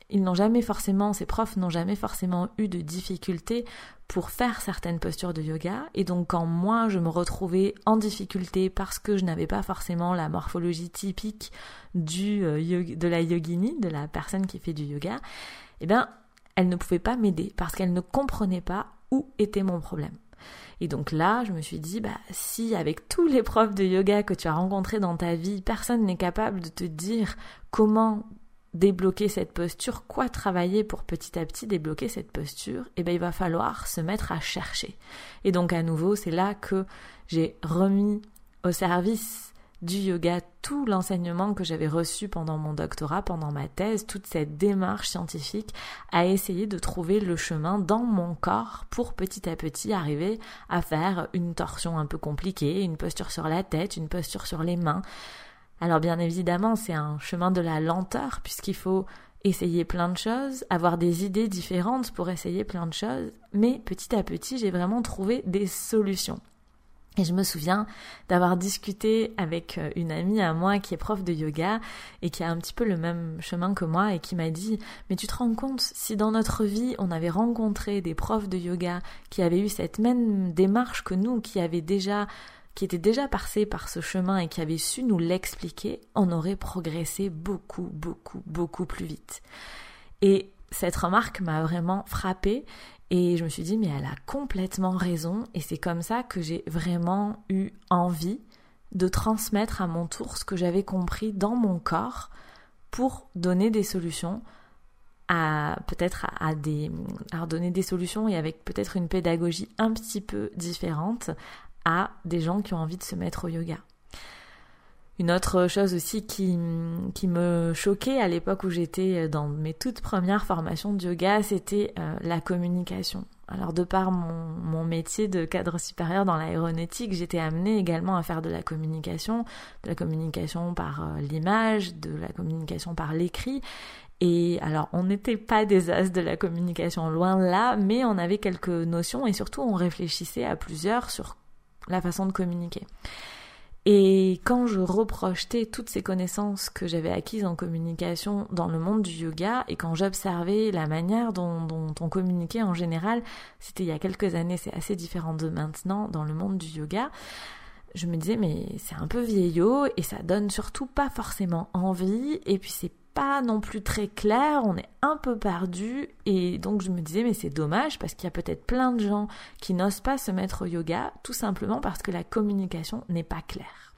ils 0.10 0.24
n'ont 0.24 0.34
jamais 0.34 0.64
forcément, 0.64 1.14
ces 1.14 1.26
profs 1.26 1.56
n'ont 1.56 1.70
jamais 1.70 1.96
forcément 1.96 2.50
eu 2.58 2.68
de 2.68 2.82
difficultés 2.82 3.66
pour 4.08 4.32
faire 4.32 4.60
certaines 4.60 5.00
postures 5.00 5.34
de 5.34 5.42
yoga. 5.42 5.86
Et 5.94 6.04
donc 6.04 6.30
quand 6.30 6.48
moi 6.48 6.90
je 6.90 6.98
me 6.98 7.10
retrouvais 7.10 7.76
en 7.86 7.96
difficulté 7.96 8.72
parce 8.72 8.98
que 8.98 9.18
je 9.18 9.26
n'avais 9.26 9.46
pas 9.46 9.62
forcément 9.62 10.16
la 10.16 10.28
morphologie 10.28 10.90
typique 10.90 11.52
euh, 11.96 12.96
de 12.96 13.08
la 13.08 13.22
yogini, 13.22 13.80
de 13.80 13.90
la 13.90 14.08
personne 14.08 14.48
qui 14.48 14.58
fait 14.58 14.74
du 14.74 14.84
yoga, 14.84 15.18
eh 15.82 15.86
bien, 15.86 16.10
elle 16.56 16.70
ne 16.70 16.76
pouvait 16.76 17.00
pas 17.00 17.16
m'aider 17.16 17.54
parce 17.56 17.76
qu'elle 17.76 17.94
ne 17.94 18.02
comprenait 18.02 18.62
pas 18.62 18.88
où 19.12 19.30
était 19.38 19.64
mon 19.64 19.80
problème. 19.80 20.18
Et 20.82 20.88
donc 20.88 21.12
là, 21.12 21.44
je 21.46 21.52
me 21.52 21.62
suis 21.62 21.80
dit, 21.80 22.02
bah, 22.02 22.18
si 22.32 22.76
avec 22.76 23.10
tous 23.10 23.28
les 23.28 23.44
profs 23.44 23.76
de 23.76 23.84
yoga 23.84 24.24
que 24.24 24.34
tu 24.34 24.48
as 24.48 24.54
rencontrés 24.54 25.00
dans 25.00 25.18
ta 25.18 25.36
vie, 25.36 25.62
personne 25.62 26.06
n'est 26.06 26.18
capable 26.18 26.62
de 26.62 26.70
te 26.70 26.84
dire 26.84 27.36
comment 27.72 28.24
débloquer 28.74 29.30
cette 29.30 29.52
posture, 29.52 30.06
quoi 30.08 30.30
travailler 30.30 30.84
pour 30.84 31.04
petit 31.04 31.38
à 31.40 31.46
petit 31.46 31.68
débloquer 31.68 32.08
cette 32.08 32.32
posture, 32.32 32.86
eh 32.98 33.04
ben 33.04 33.14
il 33.14 33.20
va 33.20 33.32
falloir 33.32 33.88
se 33.88 34.00
mettre 34.00 34.32
à 34.32 34.40
chercher. 34.40 34.96
Et 35.44 35.52
donc 35.52 35.74
à 35.74 35.82
nouveau, 35.82 36.16
c'est 36.16 36.32
là 36.32 36.54
que 36.54 36.86
j'ai 37.28 37.58
remis 37.64 38.22
au 38.64 38.72
service 38.72 39.49
du 39.82 39.98
yoga, 39.98 40.42
tout 40.62 40.86
l'enseignement 40.86 41.54
que 41.54 41.64
j'avais 41.64 41.88
reçu 41.88 42.28
pendant 42.28 42.58
mon 42.58 42.74
doctorat, 42.74 43.22
pendant 43.22 43.52
ma 43.52 43.68
thèse, 43.68 44.06
toute 44.06 44.28
cette 44.28 44.58
démarche 44.58 45.10
scientifique 45.10 45.74
à 46.12 46.26
essayer 46.26 46.68
de 46.68 46.78
trouver 46.78 47.20
le 47.20 47.36
chemin 47.36 47.80
dans 47.80 48.04
mon 48.04 48.36
corps 48.36 48.86
pour 48.90 49.14
petit 49.14 49.50
à 49.50 49.56
petit 49.56 49.94
arriver 49.94 50.40
à 50.68 50.82
faire 50.82 51.28
une 51.34 51.56
torsion 51.56 51.98
un 51.98 52.06
peu 52.06 52.18
compliquée, 52.18 52.84
une 52.84 52.98
posture 52.98 53.32
sur 53.32 53.48
la 53.48 53.64
tête, 53.64 53.98
une 53.98 54.10
posture 54.10 54.48
sur 54.48 54.64
les 54.64 54.76
mains. 54.76 55.02
Alors 55.82 56.02
bien 56.02 56.20
évidemment, 56.20 56.76
c'est 56.76 56.94
un 56.94 57.18
chemin 57.20 57.52
de 57.52 57.62
la 57.62 57.80
lenteur 57.80 58.42
puisqu'il 58.44 58.76
faut 58.76 59.06
essayer 59.46 59.86
plein 59.86 60.10
de 60.10 60.18
choses, 60.18 60.66
avoir 60.70 60.98
des 60.98 61.24
idées 61.24 61.48
différentes 61.48 62.12
pour 62.12 62.30
essayer 62.30 62.66
plein 62.66 62.86
de 62.86 62.94
choses, 62.94 63.32
mais 63.54 63.82
petit 63.86 64.14
à 64.14 64.24
petit, 64.24 64.58
j'ai 64.58 64.72
vraiment 64.72 65.02
trouvé 65.02 65.42
des 65.46 65.68
solutions. 65.68 66.42
Et 67.20 67.26
je 67.26 67.34
me 67.34 67.44
souviens 67.44 67.86
d'avoir 68.30 68.56
discuté 68.56 69.34
avec 69.36 69.78
euh, 69.78 69.90
une 69.98 70.10
amie 70.10 70.40
à 70.40 70.54
moi 70.54 70.80
qui 70.80 70.94
est 70.94 70.98
prof 70.98 71.22
de 71.22 71.34
yoga 71.34 71.82
et 72.22 72.30
qui 72.30 72.46
a 72.46 72.50
un 72.50 72.58
petit 72.58 72.72
peu 72.72 72.86
le 72.86 72.96
même 72.96 73.36
chemin 73.42 73.74
que 73.74 73.84
moi 73.84 74.14
et 74.14 74.20
qui 74.20 74.38
m'a 74.38 74.50
dit 74.50 74.80
mais 75.10 75.18
tu 75.18 75.28
te 75.28 75.36
rends 75.36 75.54
compte 75.54 75.82
si 75.82 76.16
dans 76.16 76.32
notre 76.32 76.64
vie 76.64 76.96
on 76.98 77.12
avait 77.12 77.30
rencontré 77.30 78.00
des 78.00 78.16
profs 78.16 78.48
de 78.48 78.58
yoga 78.58 79.00
qui 79.30 79.42
avaient 79.42 79.60
eu 79.60 79.68
cette 79.68 80.00
même 80.00 80.54
démarche 80.54 81.04
que 81.04 81.14
nous, 81.14 81.42
qui 81.42 81.60
étaient 81.60 82.98
déjà 82.98 83.28
passés 83.28 83.66
par 83.66 83.90
ce 83.90 84.00
chemin 84.00 84.38
et 84.38 84.48
qui 84.48 84.62
avaient 84.62 84.78
su 84.78 85.04
nous 85.04 85.20
l'expliquer, 85.20 86.00
on 86.16 86.32
aurait 86.32 86.56
progressé 86.56 87.30
beaucoup, 87.30 87.90
beaucoup, 87.92 88.42
beaucoup 88.46 88.86
plus 88.86 89.06
vite. 89.06 89.42
Et 90.22 90.54
cette 90.72 90.96
remarque 90.96 91.42
m'a 91.42 91.64
vraiment 91.64 92.06
frappée 92.08 92.66
et 93.12 93.38
je 93.38 93.44
me 93.44 93.50
suis 93.50 93.64
dit, 93.64 93.78
mais 93.78 93.88
elle 93.88 94.06
a 94.06 94.16
complètement 94.26 94.92
raison. 94.92 95.44
Et 95.54 95.62
c'est 95.62 95.78
comme 95.78 96.02
ça 96.02 96.24
que 96.24 96.42
j'ai 96.42 96.64
vraiment 96.68 97.44
eu 97.50 97.72
envie 97.90 98.40
de 98.92 99.08
transmettre 99.08 99.82
à 99.82 99.88
mon 99.88 100.08
tour 100.08 100.38
ce 100.38 100.46
que 100.46 100.56
j'avais 100.56 100.84
compris 100.84 101.34
dans 101.34 101.56
mon 101.56 101.80
corps 101.80 102.30
pour 102.92 103.30
donner 103.36 103.70
des 103.70 103.84
solutions 103.84 104.42
à 105.28 105.78
peut-être 105.86 106.26
à, 106.40 106.56
des 106.56 106.92
à 107.32 107.46
donner 107.46 107.70
des 107.70 107.84
solutions 107.84 108.28
et 108.28 108.36
avec 108.36 108.66
peut-être 108.66 108.98
une 108.98 109.08
pédagogie 109.08 109.70
un 109.78 109.94
petit 109.94 110.22
peu 110.22 110.50
différente 110.56 111.30
à 111.86 112.10
des 112.26 112.42
gens 112.42 112.62
qui 112.62 112.74
ont 112.74 112.78
envie 112.78 112.98
de 112.98 113.04
se 113.04 113.16
mettre 113.16 113.46
au 113.46 113.48
yoga. 113.48 113.78
Une 115.20 115.32
autre 115.32 115.68
chose 115.68 115.94
aussi 115.94 116.26
qui, 116.26 116.58
me 116.58 117.74
choquait 117.74 118.22
à 118.22 118.30
l'époque 118.30 118.64
où 118.64 118.70
j'étais 118.70 119.28
dans 119.28 119.50
mes 119.50 119.74
toutes 119.74 120.00
premières 120.00 120.46
formations 120.46 120.94
de 120.94 121.08
yoga, 121.08 121.44
c'était 121.44 121.94
euh, 122.00 122.16
la 122.22 122.40
communication. 122.40 123.26
Alors 123.50 123.74
de 123.74 123.84
par 123.84 124.12
mon, 124.12 124.46
mon 124.46 124.86
métier 124.86 125.28
de 125.28 125.44
cadre 125.44 125.78
supérieur 125.78 126.24
dans 126.24 126.38
l'aéronautique, 126.38 127.12
j'étais 127.12 127.40
amenée 127.40 127.78
également 127.78 128.16
à 128.16 128.24
faire 128.24 128.42
de 128.42 128.50
la 128.50 128.62
communication, 128.64 129.44
de 129.84 129.90
la 129.90 129.96
communication 129.96 130.74
par 130.74 131.02
euh, 131.02 131.20
l'image, 131.20 131.96
de 131.96 132.16
la 132.16 132.30
communication 132.30 132.96
par 132.96 133.12
l'écrit. 133.12 133.62
Et 134.22 134.58
alors 134.62 134.88
on 134.94 135.04
n'était 135.04 135.36
pas 135.36 135.66
des 135.66 135.90
as 135.90 136.10
de 136.10 136.22
la 136.22 136.38
communication, 136.38 137.10
loin 137.10 137.36
de 137.36 137.44
là, 137.44 137.76
mais 137.76 138.06
on 138.06 138.18
avait 138.18 138.38
quelques 138.38 138.70
notions 138.70 139.28
et 139.28 139.34
surtout 139.34 139.64
on 139.64 139.74
réfléchissait 139.74 140.46
à 140.46 140.56
plusieurs 140.56 141.10
sur 141.10 141.36
la 141.90 142.00
façon 142.00 142.26
de 142.26 142.32
communiquer. 142.32 142.86
Et 143.86 144.42
quand 144.44 144.68
je 144.68 144.80
reprojetais 144.80 145.66
toutes 145.66 145.90
ces 145.90 146.04
connaissances 146.04 146.70
que 146.70 146.86
j'avais 146.86 147.12
acquises 147.12 147.46
en 147.46 147.56
communication 147.56 148.48
dans 148.52 148.68
le 148.68 148.78
monde 148.78 149.02
du 149.02 149.12
yoga 149.12 149.64
et 149.68 149.78
quand 149.78 149.96
j'observais 149.96 150.72
la 150.72 150.86
manière 150.86 151.32
dont, 151.34 151.66
on 152.02 152.10
communiquait 152.10 152.62
en 152.62 152.74
général, 152.74 153.24
c'était 153.60 153.84
il 153.84 153.88
y 153.88 153.92
a 153.92 154.00
quelques 154.00 154.36
années, 154.36 154.58
c'est 154.58 154.74
assez 154.74 154.96
différent 154.96 155.34
de 155.34 155.50
maintenant 155.50 156.08
dans 156.10 156.24
le 156.24 156.34
monde 156.34 156.58
du 156.58 156.68
yoga, 156.68 157.10
je 157.96 158.06
me 158.06 158.18
disais 158.18 158.38
mais 158.38 158.68
c'est 158.78 158.96
un 158.96 159.08
peu 159.08 159.22
vieillot 159.22 159.86
et 159.98 160.04
ça 160.04 160.18
donne 160.24 160.50
surtout 160.50 160.86
pas 160.86 161.10
forcément 161.10 161.70
envie. 161.74 162.40
Et 162.46 162.60
puis 162.60 162.72
c'est 162.72 162.92
non 163.44 163.60
plus 163.60 163.82
très 163.82 164.08
clair, 164.08 164.62
on 164.66 164.76
est 164.78 164.90
un 165.02 165.18
peu 165.18 165.38
perdu 165.38 166.10
et 166.26 166.58
donc 166.58 166.82
je 166.82 166.90
me 166.90 167.02
disais 167.02 167.24
mais 167.24 167.34
c'est 167.34 167.50
dommage 167.50 168.00
parce 168.00 168.14
qu'il 168.14 168.26
y 168.26 168.28
a 168.28 168.32
peut-être 168.32 168.66
plein 168.66 168.92
de 168.92 169.00
gens 169.00 169.28
qui 169.62 169.74
n'osent 169.74 170.02
pas 170.02 170.18
se 170.18 170.32
mettre 170.32 170.64
au 170.64 170.66
yoga 170.66 171.14
tout 171.24 171.34
simplement 171.34 171.82
parce 171.82 172.02
que 172.02 172.12
la 172.12 172.24
communication 172.24 173.04
n'est 173.10 173.24
pas 173.24 173.42
claire. 173.42 173.94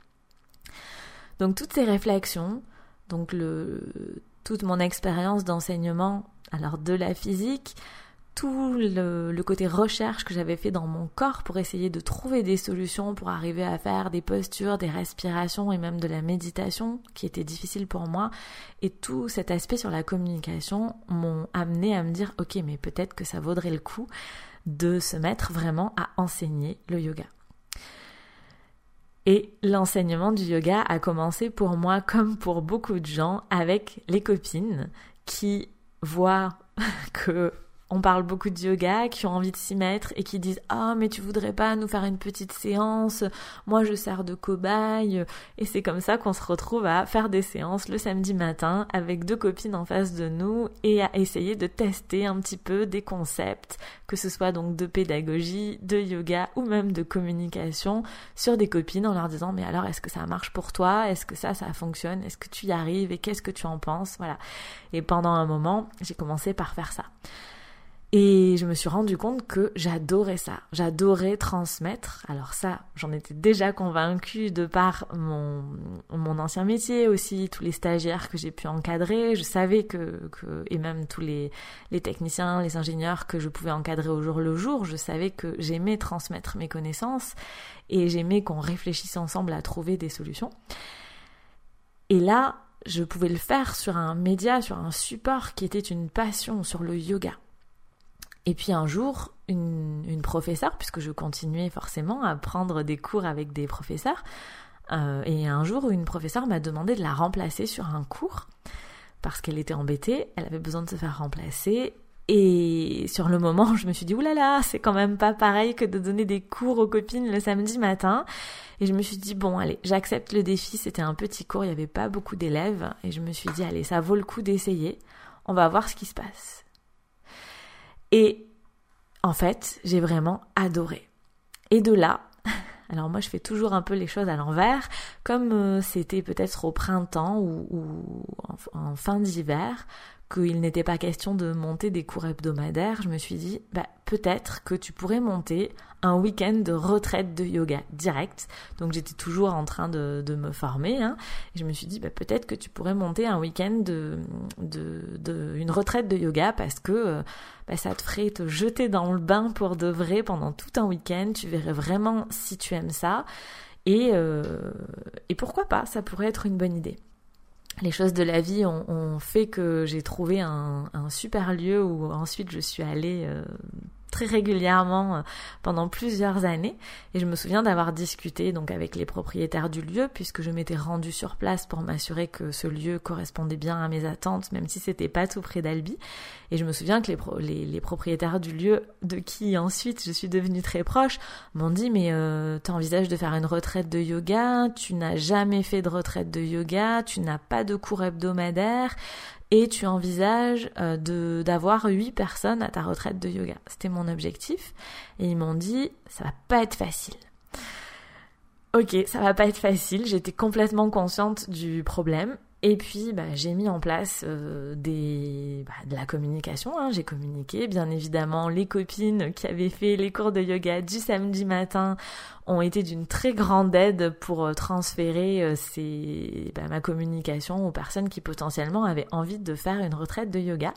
Donc 1.40 1.56
toutes 1.56 1.74
ces 1.74 1.86
réflexions, 1.86 2.62
donc 3.10 3.34
le, 3.34 4.22
toute 4.44 4.64
mon 4.64 4.80
expérience 4.80 5.44
d'enseignement 5.44 6.26
alors 6.52 6.78
de 6.78 6.94
la 6.94 7.14
physique, 7.14 7.76
tout 8.36 8.74
le, 8.74 9.42
côté 9.44 9.68
recherche 9.68 10.24
que 10.24 10.34
j'avais 10.34 10.56
fait 10.56 10.72
dans 10.72 10.88
mon 10.88 11.08
corps 11.16 11.44
pour 11.44 11.58
essayer 11.58 11.90
de 11.90 12.00
trouver 12.00 12.44
des 12.44 12.58
solutions 12.58 13.14
pour 13.14 13.30
arriver 13.30 13.64
à 13.64 13.78
faire 13.78 14.10
des 14.10 14.22
postures, 14.22 14.78
des 14.78 14.90
respirations 14.90 15.72
et 15.72 15.78
même 15.78 16.00
de 16.00 16.08
la 16.08 16.22
méditation 16.22 17.02
qui 17.14 17.26
était 17.26 17.44
difficile 17.44 17.88
pour 17.88 18.08
moi. 18.08 18.32
Et 18.82 18.90
tout 18.90 19.28
cet 19.28 19.52
aspect 19.52 19.78
sur 19.78 19.90
la 19.90 20.04
communication 20.04 20.96
m'ont 21.10 21.48
amené 21.54 21.96
à 21.96 22.04
me 22.04 22.12
dire 22.12 22.34
ok 22.40 22.58
mais 22.66 22.78
peut-être 22.78 23.14
que 23.14 23.26
ça 23.26 23.40
vaudrait 23.40 23.72
le 23.72 23.80
coup 23.80 24.08
de 24.66 25.00
se 25.00 25.18
mettre 25.18 25.52
vraiment 25.52 25.94
à 25.98 26.10
enseigner 26.18 26.78
le 26.88 27.00
yoga. 27.00 27.26
Et 29.26 29.54
l'enseignement 29.62 30.32
du 30.32 30.44
yoga 30.44 30.82
a 30.82 31.00
commencé 31.00 31.50
pour 31.50 31.78
moi 31.78 32.02
comme 32.02 32.38
pour 32.38 32.62
beaucoup 32.62 33.00
de 33.00 33.06
gens 33.06 33.44
avec 33.50 34.04
les 34.08 34.22
copines 34.22 34.90
qui 35.26 35.70
voient 36.02 36.58
que 37.14 37.54
on 37.92 38.02
parle 38.02 38.24
beaucoup 38.24 38.50
de 38.50 38.60
yoga, 38.60 39.10
qui 39.10 39.26
ont 39.28 39.32
envie 39.32 39.52
de 39.52 39.58
s'y 39.58 39.76
mettre 39.76 40.14
et 40.16 40.24
qui 40.24 40.40
disent 40.40 40.62
ah 40.70 40.96
mais 40.98 41.10
tu 41.10 41.22
voudrais 41.22 41.54
pas 41.54 41.76
nous 41.76 41.88
faire 41.88 42.06
une 42.06 42.18
petite 42.18 42.54
séance? 42.54 43.24
Moi 43.68 43.84
je 43.84 43.94
sers 43.94 44.24
de 44.24 44.34
cobaye 44.34 45.26
et 45.58 45.66
c'est 45.66 45.82
comme 45.82 46.02
ça 46.02 46.18
qu'on 46.18 46.34
se 46.34 46.44
retrouve 46.44 46.86
à 46.86 47.06
faire 47.06 47.30
des 47.30 47.42
séances 47.42 47.90
le 47.90 47.98
samedi 47.98 48.34
matin 48.34 48.88
avec 48.94 49.26
deux 49.26 49.36
copines 49.36 49.76
en 49.76 49.86
face 49.86 50.16
de 50.16 50.30
nous 50.30 50.70
et 50.84 51.04
à 51.04 51.16
essayer 51.16 51.56
de 51.56 51.68
tester 51.68 52.26
un 52.26 52.40
petit 52.40 52.58
peu 52.58 52.86
des 52.86 53.02
concepts, 53.02 53.78
que 54.08 54.16
ce 54.16 54.30
soit 54.30 54.52
donc 54.52 54.76
de 54.76 54.86
pédagogie, 54.86 55.78
de 55.82 55.98
yoga 55.98 56.50
ou 56.56 56.62
même 56.62 56.92
de 56.94 57.04
communication 57.04 58.04
sur 58.36 58.58
des 58.58 58.70
copines 58.70 59.06
en 59.06 59.14
leur 59.14 59.28
disant 59.28 59.52
mais 59.52 59.64
alors 59.64 59.86
est-ce 59.86 60.02
que 60.02 60.10
ça 60.10 60.26
marche 60.26 60.52
pour 60.52 60.72
toi? 60.72 61.10
Est-ce 61.10 61.26
que 61.26 61.36
ça 61.36 61.54
ça 61.54 61.72
fonctionne? 61.74 62.24
Est-ce 62.24 62.38
que 62.38 62.50
tu 62.50 62.68
y 62.68 62.72
arrives? 62.72 63.12
Et 63.12 63.18
qu'est-ce 63.18 63.42
que 63.42 63.52
tu 63.52 63.68
en 63.68 63.78
penses? 63.78 64.16
Voilà. 64.18 64.38
Et 64.94 65.02
pendant 65.02 65.32
un 65.32 65.46
moment, 65.46 65.90
j'ai 66.02 66.14
commencé 66.14 66.54
par 66.54 66.74
faire 66.74 66.92
ça. 66.94 67.06
Et 68.14 68.58
je 68.58 68.66
me 68.66 68.74
suis 68.74 68.90
rendu 68.90 69.18
compte 69.18 69.48
que 69.48 69.72
j'adorais 69.78 70.36
ça. 70.36 70.60
J'adorais 70.74 71.38
transmettre. 71.38 72.26
Alors 72.28 72.54
ça, 72.54 72.82
j'en 72.96 73.14
étais 73.14 73.34
déjà 73.34 73.72
convaincue 73.72 74.52
de 74.52 74.66
par 74.66 75.08
mon, 75.16 75.64
mon 76.10 76.38
ancien 76.38 76.66
métier 76.66 77.08
aussi, 77.08 77.48
tous 77.48 77.64
les 77.64 77.72
stagiaires 77.72 78.28
que 78.28 78.38
j'ai 78.38 78.52
pu 78.52 78.68
encadrer. 78.68 79.38
Je 79.38 79.44
savais 79.44 79.86
que, 79.86 80.28
que 80.30 80.66
et 80.70 80.78
même 80.78 81.08
tous 81.08 81.22
les, 81.22 81.52
les 81.92 82.02
techniciens, 82.02 82.62
les 82.62 82.76
ingénieurs 82.76 83.28
que 83.28 83.40
je 83.40 83.48
pouvais 83.48 83.72
encadrer 83.72 84.10
au 84.10 84.22
jour 84.22 84.42
le 84.42 84.58
jour, 84.58 84.84
je 84.84 84.98
savais 84.98 85.32
que 85.32 85.56
j'aimais 85.58 85.98
transmettre 85.98 86.58
mes 86.58 86.68
connaissances 86.68 87.34
et 87.90 88.10
j'aimais 88.10 88.44
qu'on 88.44 88.60
réfléchisse 88.60 89.16
ensemble 89.16 89.54
à 89.54 89.62
trouver 89.62 89.96
des 89.96 90.10
solutions. 90.10 90.50
Et 92.10 92.20
là, 92.20 92.58
je 92.86 93.06
pouvais 93.06 93.30
le 93.30 93.38
faire 93.38 93.74
sur 93.74 93.96
un 93.96 94.16
média, 94.16 94.62
sur 94.62 94.78
un 94.78 94.92
support 94.92 95.54
qui 95.54 95.64
était 95.64 95.80
une 95.80 96.10
passion, 96.10 96.64
sur 96.64 96.84
le 96.84 96.98
yoga. 96.98 97.32
Et 98.46 98.56
puis 98.56 98.74
un 98.74 98.88
jour, 98.88 99.34
une, 99.48 100.04
une 100.08 100.22
professeure, 100.22 100.78
puisque 100.78 101.00
je 101.00 101.12
continuais 101.12 101.70
forcément 101.70 102.24
à 102.24 102.36
prendre 102.36 102.84
des 102.84 102.98
cours 102.98 103.26
avec 103.26 103.54
des 103.54 103.68
professeurs, 103.68 104.24
euh, 104.92 105.22
et 105.26 105.48
un 105.48 105.64
jour, 105.64 105.90
une 105.90 106.06
professeure 106.06 106.48
m'a 106.48 106.60
demandé 106.60 106.96
de 106.96 107.02
la 107.02 107.14
remplacer 107.14 107.66
sur 107.66 107.86
un 107.86 108.04
cours, 108.04 108.48
parce 109.22 109.42
qu'elle 109.42 109.60
était 109.60 109.74
embêtée, 109.74 110.28
elle 110.36 110.46
avait 110.46 110.60
besoin 110.60 110.82
de 110.82 110.90
se 110.90 110.96
faire 110.96 111.20
remplacer, 111.20 111.94
et 112.28 113.08
sur 113.08 113.28
le 113.28 113.40
moment, 113.40 113.76
je 113.76 113.88
me 113.88 113.94
suis 113.94 114.06
dit, 114.06 114.14
oulala, 114.14 114.62
c'est 114.64 114.80
quand 114.80 114.94
même 114.94 115.18
pas 115.18 115.34
pareil 115.34 115.76
que 115.76 115.86
de 115.86 116.00
donner 116.00 116.26
des 116.26 116.42
cours 116.42 116.80
aux 116.80 116.88
copines 116.88 117.30
le 117.30 117.40
samedi 117.40 117.78
matin. 117.78 118.26
Et 118.80 118.86
je 118.86 118.94
me 118.94 119.02
suis 119.02 119.18
dit, 119.18 119.36
bon, 119.36 119.60
allez, 119.60 119.80
j'accepte 119.84 120.32
le 120.32 120.42
défi. 120.42 120.78
C'était 120.78 121.02
un 121.02 121.14
petit 121.14 121.46
cours, 121.46 121.66
il 121.66 121.68
n'y 121.68 121.74
avait 121.74 121.88
pas 121.88 122.08
beaucoup 122.10 122.36
d'élèves. 122.36 122.94
Et 123.04 123.12
je 123.12 123.20
me 123.20 123.34
suis 123.34 123.50
dit, 123.52 123.64
allez, 123.64 123.84
ça 123.84 124.00
vaut 124.00 124.16
le 124.16 124.24
coup 124.24 124.42
d'essayer. 124.42 124.98
On 125.46 125.54
va 125.54 125.68
voir 125.68 125.90
ce 125.90 125.96
qui 125.96 126.06
se 126.06 126.14
passe. 126.14 126.64
Et 128.12 128.48
en 129.24 129.34
fait, 129.34 129.80
j'ai 129.84 130.00
vraiment 130.00 130.42
adoré. 130.56 131.08
Et 131.70 131.82
de 131.82 131.94
là, 131.94 132.22
alors 132.90 133.10
moi 133.10 133.22
je 133.22 133.30
fais 133.30 133.40
toujours 133.40 133.74
un 133.74 133.82
peu 133.82 133.94
les 133.94 134.08
choses 134.08 134.28
à 134.30 134.36
l'envers, 134.36 134.90
comme 135.24 135.52
euh, 135.52 135.82
c'était 135.82 136.22
peut-être 136.22 136.66
au 136.66 136.72
printemps 136.72 137.40
ou, 137.40 138.26
en, 138.74 138.96
fin 138.96 139.20
d'hiver, 139.20 139.88
qu'il 140.32 140.62
n'était 140.62 140.84
pas 140.84 140.98
question 140.98 141.36
de 141.36 141.52
monter 141.52 141.90
des 141.92 142.04
cours 142.04 142.26
hebdomadaires, 142.26 143.02
je 143.02 143.10
me 143.10 143.18
suis 143.18 143.36
dit, 143.36 143.62
bah, 143.74 143.88
peut-être 144.06 144.64
que 144.64 144.76
tu 144.76 144.94
pourrais 144.94 145.20
monter 145.20 145.72
un 146.02 146.16
week-end 146.16 146.54
de 146.54 146.74
retraite 146.74 147.36
de 147.36 147.44
yoga 147.44 147.82
direct. 147.92 148.48
Donc 148.78 148.94
j'étais 148.94 149.14
toujours 149.14 149.54
en 149.54 149.66
train 149.66 149.90
de, 149.90 150.24
me 150.36 150.52
former. 150.52 151.02
Hein, 151.02 151.18
et 151.56 151.60
je 151.60 151.66
me 151.66 151.74
suis 151.74 151.88
dit, 151.88 152.00
bah, 152.00 152.10
peut-être 152.10 152.46
que 152.46 152.56
tu 152.56 152.70
pourrais 152.70 152.94
monter 152.94 153.28
un 153.28 153.40
week-end 153.40 153.80
de, 153.80 154.20
une 155.56 155.72
retraite 155.72 156.08
de 156.08 156.18
yoga 156.18 156.54
parce 156.54 156.80
que 156.80 156.92
euh, 156.92 157.24
bah, 157.68 157.78
ça 157.78 157.94
te 157.94 158.02
ferait 158.02 158.32
te 158.32 158.48
jeter 158.48 158.90
dans 158.90 159.14
le 159.14 159.20
bain 159.20 159.52
pour 159.52 159.76
de 159.76 159.88
vrai 159.88 160.24
pendant 160.24 160.52
tout 160.52 160.80
un 160.80 160.86
week-end. 160.86 161.32
Tu 161.36 161.48
verrais 161.48 161.74
vraiment 161.74 162.26
si 162.30 162.58
tu 162.58 162.74
aimes 162.74 162.90
ça. 162.90 163.26
Et, 163.86 164.12
euh, 164.14 164.72
et 165.30 165.36
pourquoi 165.36 165.66
pas, 165.66 165.86
ça 165.86 166.02
pourrait 166.02 166.28
être 166.28 166.46
une 166.46 166.58
bonne 166.58 166.76
idée 166.76 166.98
les 167.82 167.92
choses 167.92 168.14
de 168.14 168.24
la 168.24 168.42
vie 168.42 168.66
ont, 168.66 169.20
fait 169.20 169.48
que 169.48 169.86
j'ai 169.86 170.02
trouvé 170.02 170.42
un, 170.42 170.90
super 171.10 171.54
lieu 171.54 171.84
où 171.84 172.12
ensuite 172.12 172.52
je 172.52 172.60
suis 172.60 172.84
allée 172.84 173.26
euh, 173.26 173.44
très 174.12 174.26
régulièrement 174.26 175.16
euh, 175.16 175.22
pendant 175.64 175.88
plusieurs 175.88 176.46
années. 176.46 176.78
Et 177.14 177.20
je 177.20 177.26
me 177.26 177.36
souviens 177.36 177.64
d'avoir 177.64 177.94
discuté 177.94 178.52
donc 178.52 178.70
avec 178.70 178.96
les 178.96 179.06
propriétaires 179.06 179.70
du 179.70 179.82
lieu 179.82 180.10
puisque 180.14 180.42
je 180.42 180.52
m'étais 180.52 180.76
rendue 180.76 181.12
sur 181.12 181.36
place 181.36 181.66
pour 181.66 181.82
m'assurer 181.82 182.28
que 182.28 182.52
ce 182.52 182.68
lieu 182.68 183.00
correspondait 183.00 183.58
bien 183.58 183.82
à 183.82 183.88
mes 183.88 184.06
attentes 184.06 184.52
même 184.52 184.68
si 184.68 184.80
c'était 184.80 185.08
pas 185.08 185.28
tout 185.28 185.42
près 185.42 185.62
d'Albi. 185.62 185.98
Et 186.52 186.58
je 186.58 186.66
me 186.66 186.74
souviens 186.74 187.02
que 187.02 187.12
les, 187.40 187.66
les, 187.66 187.82
propriétaires 187.82 188.40
du 188.40 188.52
lieu 188.52 188.84
de 189.02 189.18
qui 189.18 189.58
ensuite 189.58 190.04
je 190.06 190.12
suis 190.12 190.28
devenue 190.28 190.62
très 190.62 190.84
proche 190.84 191.18
m'ont 191.54 191.70
dit 191.70 191.90
mais 191.90 192.10
euh, 192.12 192.60
tu 192.64 192.72
envisages 192.72 193.08
de 193.08 193.16
faire 193.16 193.34
une 193.34 193.46
retraite 193.46 193.90
de 193.90 194.00
yoga? 194.00 194.70
Tu 194.76 194.94
n'as 194.94 195.16
jamais 195.16 195.64
fait 195.64 195.82
de 195.82 195.90
retraite 195.90 196.30
de 196.30 196.42
yoga? 196.42 197.04
Tu 197.04 197.22
n'as 197.22 197.38
pas 197.38 197.64
de 197.64 197.76
cours 197.76 198.04
hebdomadaires? 198.04 198.96
Et 199.52 199.68
tu 199.68 199.86
envisages 199.86 200.70
euh, 200.80 200.98
de 200.98 201.44
d'avoir 201.46 201.86
huit 201.86 202.12
personnes 202.12 202.62
à 202.62 202.70
ta 202.70 202.82
retraite 202.82 203.20
de 203.20 203.30
yoga. 203.30 203.56
C'était 203.68 203.90
mon 203.90 204.08
objectif 204.08 204.74
et 205.20 205.30
ils 205.30 205.38
m'ont 205.38 205.54
dit 205.54 205.92
ça 206.08 206.24
va 206.24 206.34
pas 206.48 206.64
être 206.64 206.76
facile. 206.76 207.16
Ok, 208.74 208.96
ça 209.06 209.20
va 209.20 209.34
pas 209.34 209.48
être 209.48 209.58
facile. 209.58 210.06
J'étais 210.06 210.32
complètement 210.32 210.90
consciente 210.90 211.50
du 211.50 211.84
problème 211.84 212.38
et 212.64 212.78
puis, 212.78 213.12
bah, 213.12 213.34
j'ai 213.34 213.56
mis 213.56 213.68
en 213.68 213.80
place 213.80 214.24
euh, 214.28 214.76
des, 214.76 215.66
bah, 215.66 215.74
de 215.88 215.96
la 215.96 216.06
communication. 216.06 216.78
Hein. 216.78 216.92
J'ai 216.92 217.04
communiqué, 217.04 217.68
bien 217.68 217.90
évidemment. 217.90 218.50
Les 218.50 218.68
copines 218.68 219.34
qui 219.34 219.48
avaient 219.48 219.70
fait 219.70 219.96
les 219.96 220.12
cours 220.12 220.32
de 220.32 220.42
yoga 220.42 220.82
du 220.82 221.00
samedi 221.00 221.44
matin 221.44 221.98
ont 222.46 222.62
été 222.62 222.84
d'une 222.84 223.08
très 223.08 223.34
grande 223.34 223.74
aide 223.74 224.12
pour 224.20 224.46
euh, 224.46 224.54
transférer 224.54 225.42
euh, 225.42 225.56
bah, 226.54 226.68
ma 226.70 226.82
communication 226.82 227.68
aux 227.68 227.72
personnes 227.72 228.10
qui 228.10 228.22
potentiellement 228.22 228.86
avaient 228.86 229.08
envie 229.12 229.40
de 229.40 229.56
faire 229.56 229.80
une 229.80 229.96
retraite 229.96 230.30
de 230.30 230.40
yoga. 230.40 230.76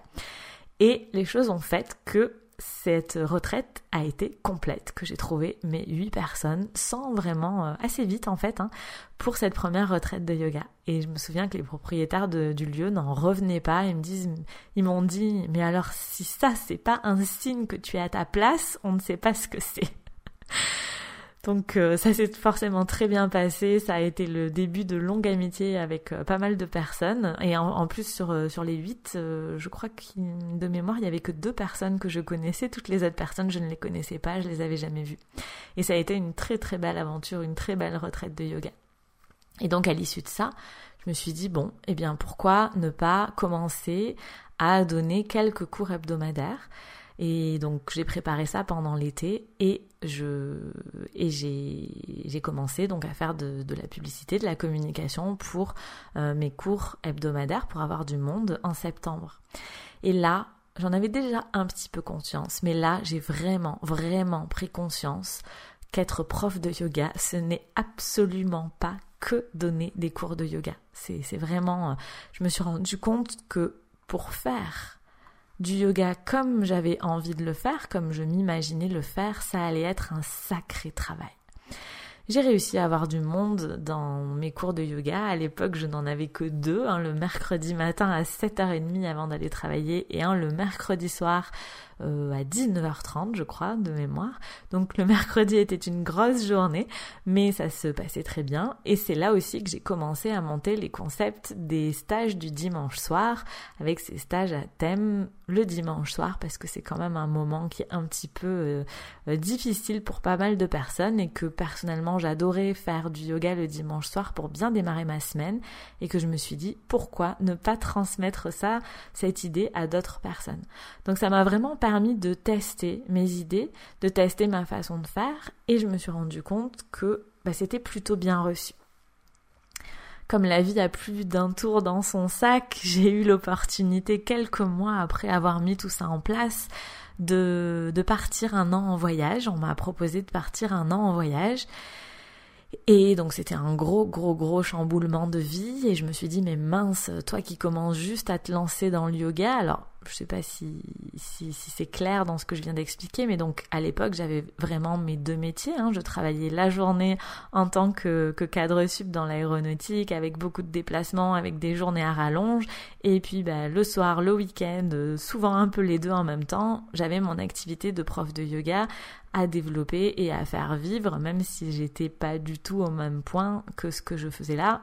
Et 0.81 1.09
les 1.13 1.27
choses 1.27 1.51
ont 1.51 1.59
fait 1.59 1.99
que 2.07 2.33
cette 2.59 3.19
retraite 3.21 3.83
a 3.93 4.05
été 4.05 4.39
complète, 4.43 4.93
que 4.95 5.07
j'ai 5.07 5.17
trouvé 5.17 5.59
mes 5.63 5.85
huit 5.87 6.11
personnes 6.11 6.69
sans 6.75 7.15
vraiment, 7.15 7.67
euh, 7.67 7.75
assez 7.83 8.05
vite 8.05 8.29
en 8.29 8.37
fait, 8.37 8.61
hein, 8.61 8.71
pour 9.19 9.37
cette 9.37 9.55
première 9.55 9.89
retraite 9.89 10.25
de 10.25 10.35
yoga. 10.35 10.65
Et 10.87 11.03
je 11.03 11.09
me 11.09 11.17
souviens 11.17 11.49
que 11.49 11.57
les 11.57 11.63
propriétaires 11.63 12.29
du 12.29 12.67
lieu 12.67 12.91
n'en 12.91 13.15
revenaient 13.15 13.61
pas, 13.61 13.85
ils 13.85 13.97
me 13.97 14.03
disent, 14.03 14.31
ils 14.77 14.85
m'ont 14.85 15.03
dit, 15.03 15.47
mais 15.51 15.63
alors 15.63 15.93
si 15.93 16.25
ça 16.25 16.55
c'est 16.55 16.79
pas 16.79 17.01
un 17.05 17.25
signe 17.25 17.67
que 17.67 17.77
tu 17.77 17.97
es 17.97 18.01
à 18.01 18.09
ta 18.09 18.25
place, 18.25 18.79
on 18.85 18.93
ne 18.93 19.01
sait 19.01 19.17
pas 19.17 19.35
ce 19.35 19.49
que 19.49 19.61
c'est. 19.61 19.91
Donc 21.45 21.77
euh, 21.77 21.99
ça 21.99 22.15
s'est 22.15 22.27
forcément 22.33 22.87
très 22.87 23.07
bien 23.07 23.29
passé, 23.29 23.79
ça 23.79 23.97
a 23.97 24.01
été 24.01 24.27
le 24.27 24.51
début 24.51 24.87
de 24.87 24.97
longue 24.97 25.29
amitié 25.29 25.79
avec 25.79 26.11
euh, 26.13 26.25
pas 26.25 26.39
mal 26.39 26.57
de 26.57 26.65
personnes 26.65 27.37
et 27.43 27.55
en, 27.57 27.87
plus 27.87 28.11
sur 28.11 28.31
euh, 28.31 28.49
sur 28.49 28.65
les 28.65 28.77
huit, 28.77 29.11
je 29.15 29.69
crois 29.69 29.91
que 29.91 30.03
de 30.17 30.69
mémoire 30.69 30.97
il 30.99 31.05
y 31.05 31.07
avait 31.07 31.21
que 31.21 31.33
deux 31.33 31.53
personnes 31.53 31.99
que 31.99 32.09
je 32.09 32.21
connaissais, 32.21 32.71
toutes 32.71 32.89
les 32.89 33.05
autres 33.05 33.15
personnes 33.15 33.51
je 33.51 33.59
ne 33.59 33.69
les 33.69 33.77
connaissais 33.77 34.19
pas, 34.19 34.41
je 34.41 34.49
les 34.49 34.63
avais 34.63 34.79
jamais 34.79 35.03
vues. 35.03 35.19
Et 35.77 35.83
ça 35.83 35.93
a 35.93 35.97
été 35.97 36.15
une 36.15 36.33
très 36.33 36.57
très 36.57 36.79
belle 36.79 36.97
aventure, 36.97 37.43
une 37.43 37.55
très 37.55 37.77
belle 37.77 37.99
retraite 37.99 38.35
de 38.35 38.45
yoga. 38.45 38.71
Et 39.61 39.69
donc 39.69 39.87
à 39.87 39.93
l'issue 39.93 40.23
de 40.23 40.29
ça, 40.29 40.49
je 41.05 41.11
me 41.11 41.15
suis 41.15 41.35
dit 41.35 41.51
bon, 41.51 41.73
eh 41.87 41.95
bien 41.95 42.15
pourquoi 42.15 42.71
ne 42.77 42.89
pas 42.89 43.35
commencer 43.37 44.17
à 44.59 44.87
donner 44.87 45.25
quelques 45.25 45.67
cours 45.67 45.91
hebdomadaires 45.91 46.71
et 47.19 47.59
donc 47.59 47.91
j'ai 47.93 48.05
préparé 48.05 48.45
ça 48.45 48.65
pendant 48.65 48.97
l'été 48.97 49.47
et 49.61 49.87
je 50.03 50.73
et 51.15 51.31
j'ai 51.31 52.41
commencé 52.41 52.89
donc 52.89 53.05
à 53.05 53.15
faire 53.15 53.35
de, 53.35 53.65
la 53.75 53.87
publicité, 53.87 54.39
de 54.39 54.45
la 54.45 54.57
communication 54.57 55.37
pour 55.37 55.75
euh, 56.17 56.35
mes 56.35 56.51
cours 56.51 56.97
hebdomadaires 57.05 57.67
pour 57.69 57.81
avoir 57.81 58.05
du 58.05 58.17
monde 58.17 58.59
en 58.63 58.75
septembre. 58.75 59.41
Et 60.03 60.13
là, 60.13 60.49
j'en 60.77 60.93
avais 60.93 61.09
déjà 61.09 61.45
un 61.53 61.67
petit 61.67 61.89
peu 61.89 62.03
conscience, 62.03 62.63
mais 62.63 62.75
là 62.75 62.99
j'ai 63.05 63.21
vraiment 63.21 63.79
vraiment 63.83 64.47
pris 64.47 64.69
conscience 64.69 65.43
qu'être 65.93 66.25
prof 66.25 66.61
de 66.61 66.71
yoga, 66.71 67.13
ce 67.15 67.37
n'est 67.37 67.65
absolument 67.77 68.73
pas 68.81 68.97
que 69.21 69.47
donner 69.55 69.93
des 69.95 70.11
cours 70.11 70.35
de 70.35 70.45
yoga. 70.45 70.75
C'est 70.93 71.23
c'est 71.23 71.37
vraiment, 71.37 71.93
euh, 71.93 71.95
je 72.33 72.43
me 72.43 72.49
suis 72.49 72.65
rendu 72.65 72.99
compte 72.99 73.37
que 73.49 73.81
pour 74.09 74.35
faire 74.35 74.99
du 75.61 75.75
yoga 75.75 76.15
comme 76.15 76.65
j'avais 76.65 76.99
envie 77.03 77.35
de 77.35 77.45
le 77.45 77.53
faire, 77.53 77.89
comme 77.89 78.13
je 78.13 78.23
m'imaginais 78.23 78.89
le 78.89 79.03
faire, 79.03 79.43
ça 79.43 79.65
allait 79.65 79.83
être 79.83 80.13
un 80.13 80.23
sacré 80.23 80.91
travail. 80.91 81.29
J'ai 82.27 82.41
réussi 82.41 82.79
à 82.79 82.87
avoir 82.87 83.07
du 83.07 83.21
monde 83.21 83.77
dans 83.83 84.25
mes 84.25 84.51
cours 84.51 84.73
de 84.73 84.83
yoga. 84.83 85.27
À 85.27 85.37
l'époque, 85.37 85.75
je 85.75 85.87
n'en 85.87 86.07
avais 86.07 86.29
que 86.29 86.45
deux, 86.45 86.87
un 86.87 86.99
le 86.99 87.13
mercredi 87.13 87.75
matin 87.75 88.11
à 88.11 88.23
7h30 88.23 89.05
avant 89.05 89.27
d'aller 89.27 89.51
travailler 89.51 90.07
et 90.09 90.23
un 90.23 90.35
le 90.35 90.49
mercredi 90.49 91.11
soir 91.11 91.51
euh, 92.01 92.33
à 92.33 92.45
19h30, 92.45 93.35
je 93.35 93.43
crois, 93.43 93.77
de 93.77 93.91
mémoire. 93.91 94.41
Donc 94.71 94.97
le 94.97 95.05
mercredi 95.07 95.57
était 95.57 95.77
une 95.77 96.03
grosse 96.03 96.47
journée, 96.47 96.89
mais 97.27 97.53
ça 97.53 97.71
se 97.71 97.89
passait 97.89 98.23
très 98.23 98.43
bien. 98.43 98.77
Et 98.85 98.97
c'est 98.97 99.15
là 99.15 99.33
aussi 99.33 99.63
que 99.63 99.71
j'ai 99.71 99.81
commencé 99.81 100.31
à 100.31 100.41
monter 100.41 100.77
les 100.77 100.91
concepts 100.91 101.55
des 101.57 101.93
stages 101.93 102.37
du 102.37 102.51
dimanche 102.51 102.99
soir, 102.99 103.45
avec 103.81 104.01
ces 104.01 104.19
stages 104.19 104.53
à 104.53 104.63
thème 104.79 105.29
le 105.47 105.67
dimanche 105.67 106.13
soir 106.13 106.39
parce 106.39 106.59
que 106.59 106.67
c'est 106.67 106.81
quand 106.81 106.99
même 106.99 107.17
un 107.17 107.27
moment 107.27 107.69
qui 107.69 107.83
est 107.83 107.93
un 107.93 108.05
petit 108.05 108.29
peu 108.29 108.47
euh, 108.47 108.85
euh, 109.29 109.37
difficile 109.37 110.03
pour 110.03 110.21
pas 110.21 110.37
mal 110.37 110.57
de 110.57 110.67
personnes 110.67 111.21
et 111.21 111.29
que 111.31 111.47
personnellement 111.47 112.19
j'adorais 112.19 112.75
faire 112.75 113.11
du 113.11 113.23
yoga 113.23 113.55
le 113.55 113.67
dimanche 113.67 114.09
soir 114.09 114.33
pour 114.33 114.49
bien 114.49 114.71
démarrer 114.71 115.05
ma 115.05 115.21
semaine 115.21 115.61
et 116.01 116.09
que 116.09 116.19
je 116.19 116.27
me 116.27 116.37
suis 116.37 116.57
dit 116.57 116.79
pourquoi 116.89 117.37
ne 117.41 117.55
pas 117.55 117.77
transmettre 117.77 118.53
ça, 118.53 118.79
cette 119.13 119.45
idée 119.45 119.71
à 119.75 119.87
d'autres 119.87 120.21
personnes. 120.21 120.63
Donc 121.05 121.19
ça 121.19 121.29
m'a 121.29 121.45
vraiment 121.45 121.77
permis 121.85 122.15
de 122.15 122.33
tester 122.33 123.05
mes 123.11 123.31
idées, 123.33 123.71
de 124.01 124.09
tester 124.09 124.47
ma 124.47 124.65
façon 124.65 124.97
de 124.97 125.07
faire 125.07 125.51
et 125.69 125.79
je 125.79 125.87
me 125.87 125.99
suis 125.99 126.11
rendu 126.11 126.43
compte 126.43 126.79
que 126.91 127.27
bah, 127.45 127.53
c'était 127.53 127.79
plutôt 127.79 128.17
bien 128.17 128.41
reçu 128.41 128.73
comme 130.27 130.45
la 130.45 130.63
vie 130.63 130.81
a 130.81 130.89
plus 130.89 131.27
d'un 131.27 131.53
tour 131.53 131.83
dans 131.83 132.01
son 132.01 132.29
sac, 132.29 132.81
j'ai 132.83 133.11
eu 133.11 133.23
l'opportunité 133.23 134.23
quelques 134.23 134.61
mois 134.63 134.97
après 134.97 135.29
avoir 135.29 135.61
mis 135.61 135.77
tout 135.77 135.91
ça 135.91 136.09
en 136.09 136.21
place 136.21 136.69
de, 137.19 137.93
de 137.95 138.03
partir 138.03 138.55
un 138.55 138.73
an 138.73 138.89
en 138.89 138.97
voyage. 138.97 139.47
On 139.47 139.59
m'a 139.59 139.75
proposé 139.75 140.23
de 140.23 140.31
partir 140.31 140.73
un 140.73 140.91
an 140.91 141.01
en 141.01 141.13
voyage. 141.13 141.67
Et 142.87 143.15
donc 143.15 143.35
c'était 143.35 143.55
un 143.55 143.75
gros, 143.75 144.07
gros, 144.07 144.35
gros 144.35 144.63
chamboulement 144.63 145.27
de 145.27 145.39
vie. 145.39 145.87
Et 145.87 145.95
je 145.95 146.07
me 146.07 146.13
suis 146.13 146.29
dit, 146.29 146.41
mais 146.41 146.57
mince, 146.57 147.11
toi 147.27 147.43
qui 147.43 147.59
commences 147.59 147.99
juste 147.99 148.31
à 148.31 148.39
te 148.39 148.51
lancer 148.51 148.91
dans 148.91 149.07
le 149.07 149.15
yoga, 149.15 149.55
alors 149.55 149.87
je 150.09 150.15
sais 150.15 150.27
pas 150.27 150.43
si, 150.43 150.83
si, 151.17 151.53
c'est 151.53 151.87
clair 151.87 152.25
dans 152.25 152.39
ce 152.39 152.45
que 152.45 152.57
je 152.57 152.63
viens 152.63 152.75
d'expliquer, 152.75 153.27
mais 153.27 153.37
donc 153.37 153.65
à 153.71 153.81
l'époque 153.81 154.15
j'avais 154.15 154.45
vraiment 154.59 154.97
mes 154.97 155.17
deux 155.17 155.37
métiers. 155.37 155.75
Hein. 155.79 155.91
Je 155.93 156.01
travaillais 156.01 156.51
la 156.51 156.71
journée 156.71 157.19
en 157.53 157.69
tant 157.69 157.93
que, 157.93 158.33
que 158.37 158.45
cadre 158.45 158.87
sup 158.87 159.11
dans 159.11 159.27
l'aéronautique, 159.27 160.13
avec 160.13 160.39
beaucoup 160.39 160.63
de 160.63 160.71
déplacements, 160.71 161.35
avec 161.35 161.59
des 161.59 161.77
journées 161.77 162.03
à 162.03 162.13
rallonge, 162.13 162.67
et 163.03 163.21
puis 163.21 163.43
bah, 163.43 163.69
le 163.69 163.85
soir, 163.85 164.23
le 164.23 164.33
week-end, 164.33 165.15
souvent 165.17 165.55
un 165.55 165.69
peu 165.69 165.81
les 165.81 165.99
deux 165.99 166.11
en 166.11 166.25
même 166.25 166.45
temps, 166.45 166.87
j'avais 166.93 167.21
mon 167.21 167.39
activité 167.39 167.93
de 167.93 168.03
prof 168.03 168.33
de 168.33 168.43
yoga 168.43 168.87
à 169.35 169.47
développer 169.47 170.15
et 170.17 170.33
à 170.33 170.45
faire 170.45 170.77
vivre, 170.77 171.19
même 171.19 171.41
si 171.41 171.73
j'étais 171.73 172.09
pas 172.09 172.39
du 172.39 172.59
tout 172.59 172.81
au 172.81 172.91
même 172.91 173.23
point 173.23 173.65
que 173.77 173.91
ce 173.91 174.01
que 174.01 174.17
je 174.17 174.31
faisais 174.31 174.57
là, 174.57 174.83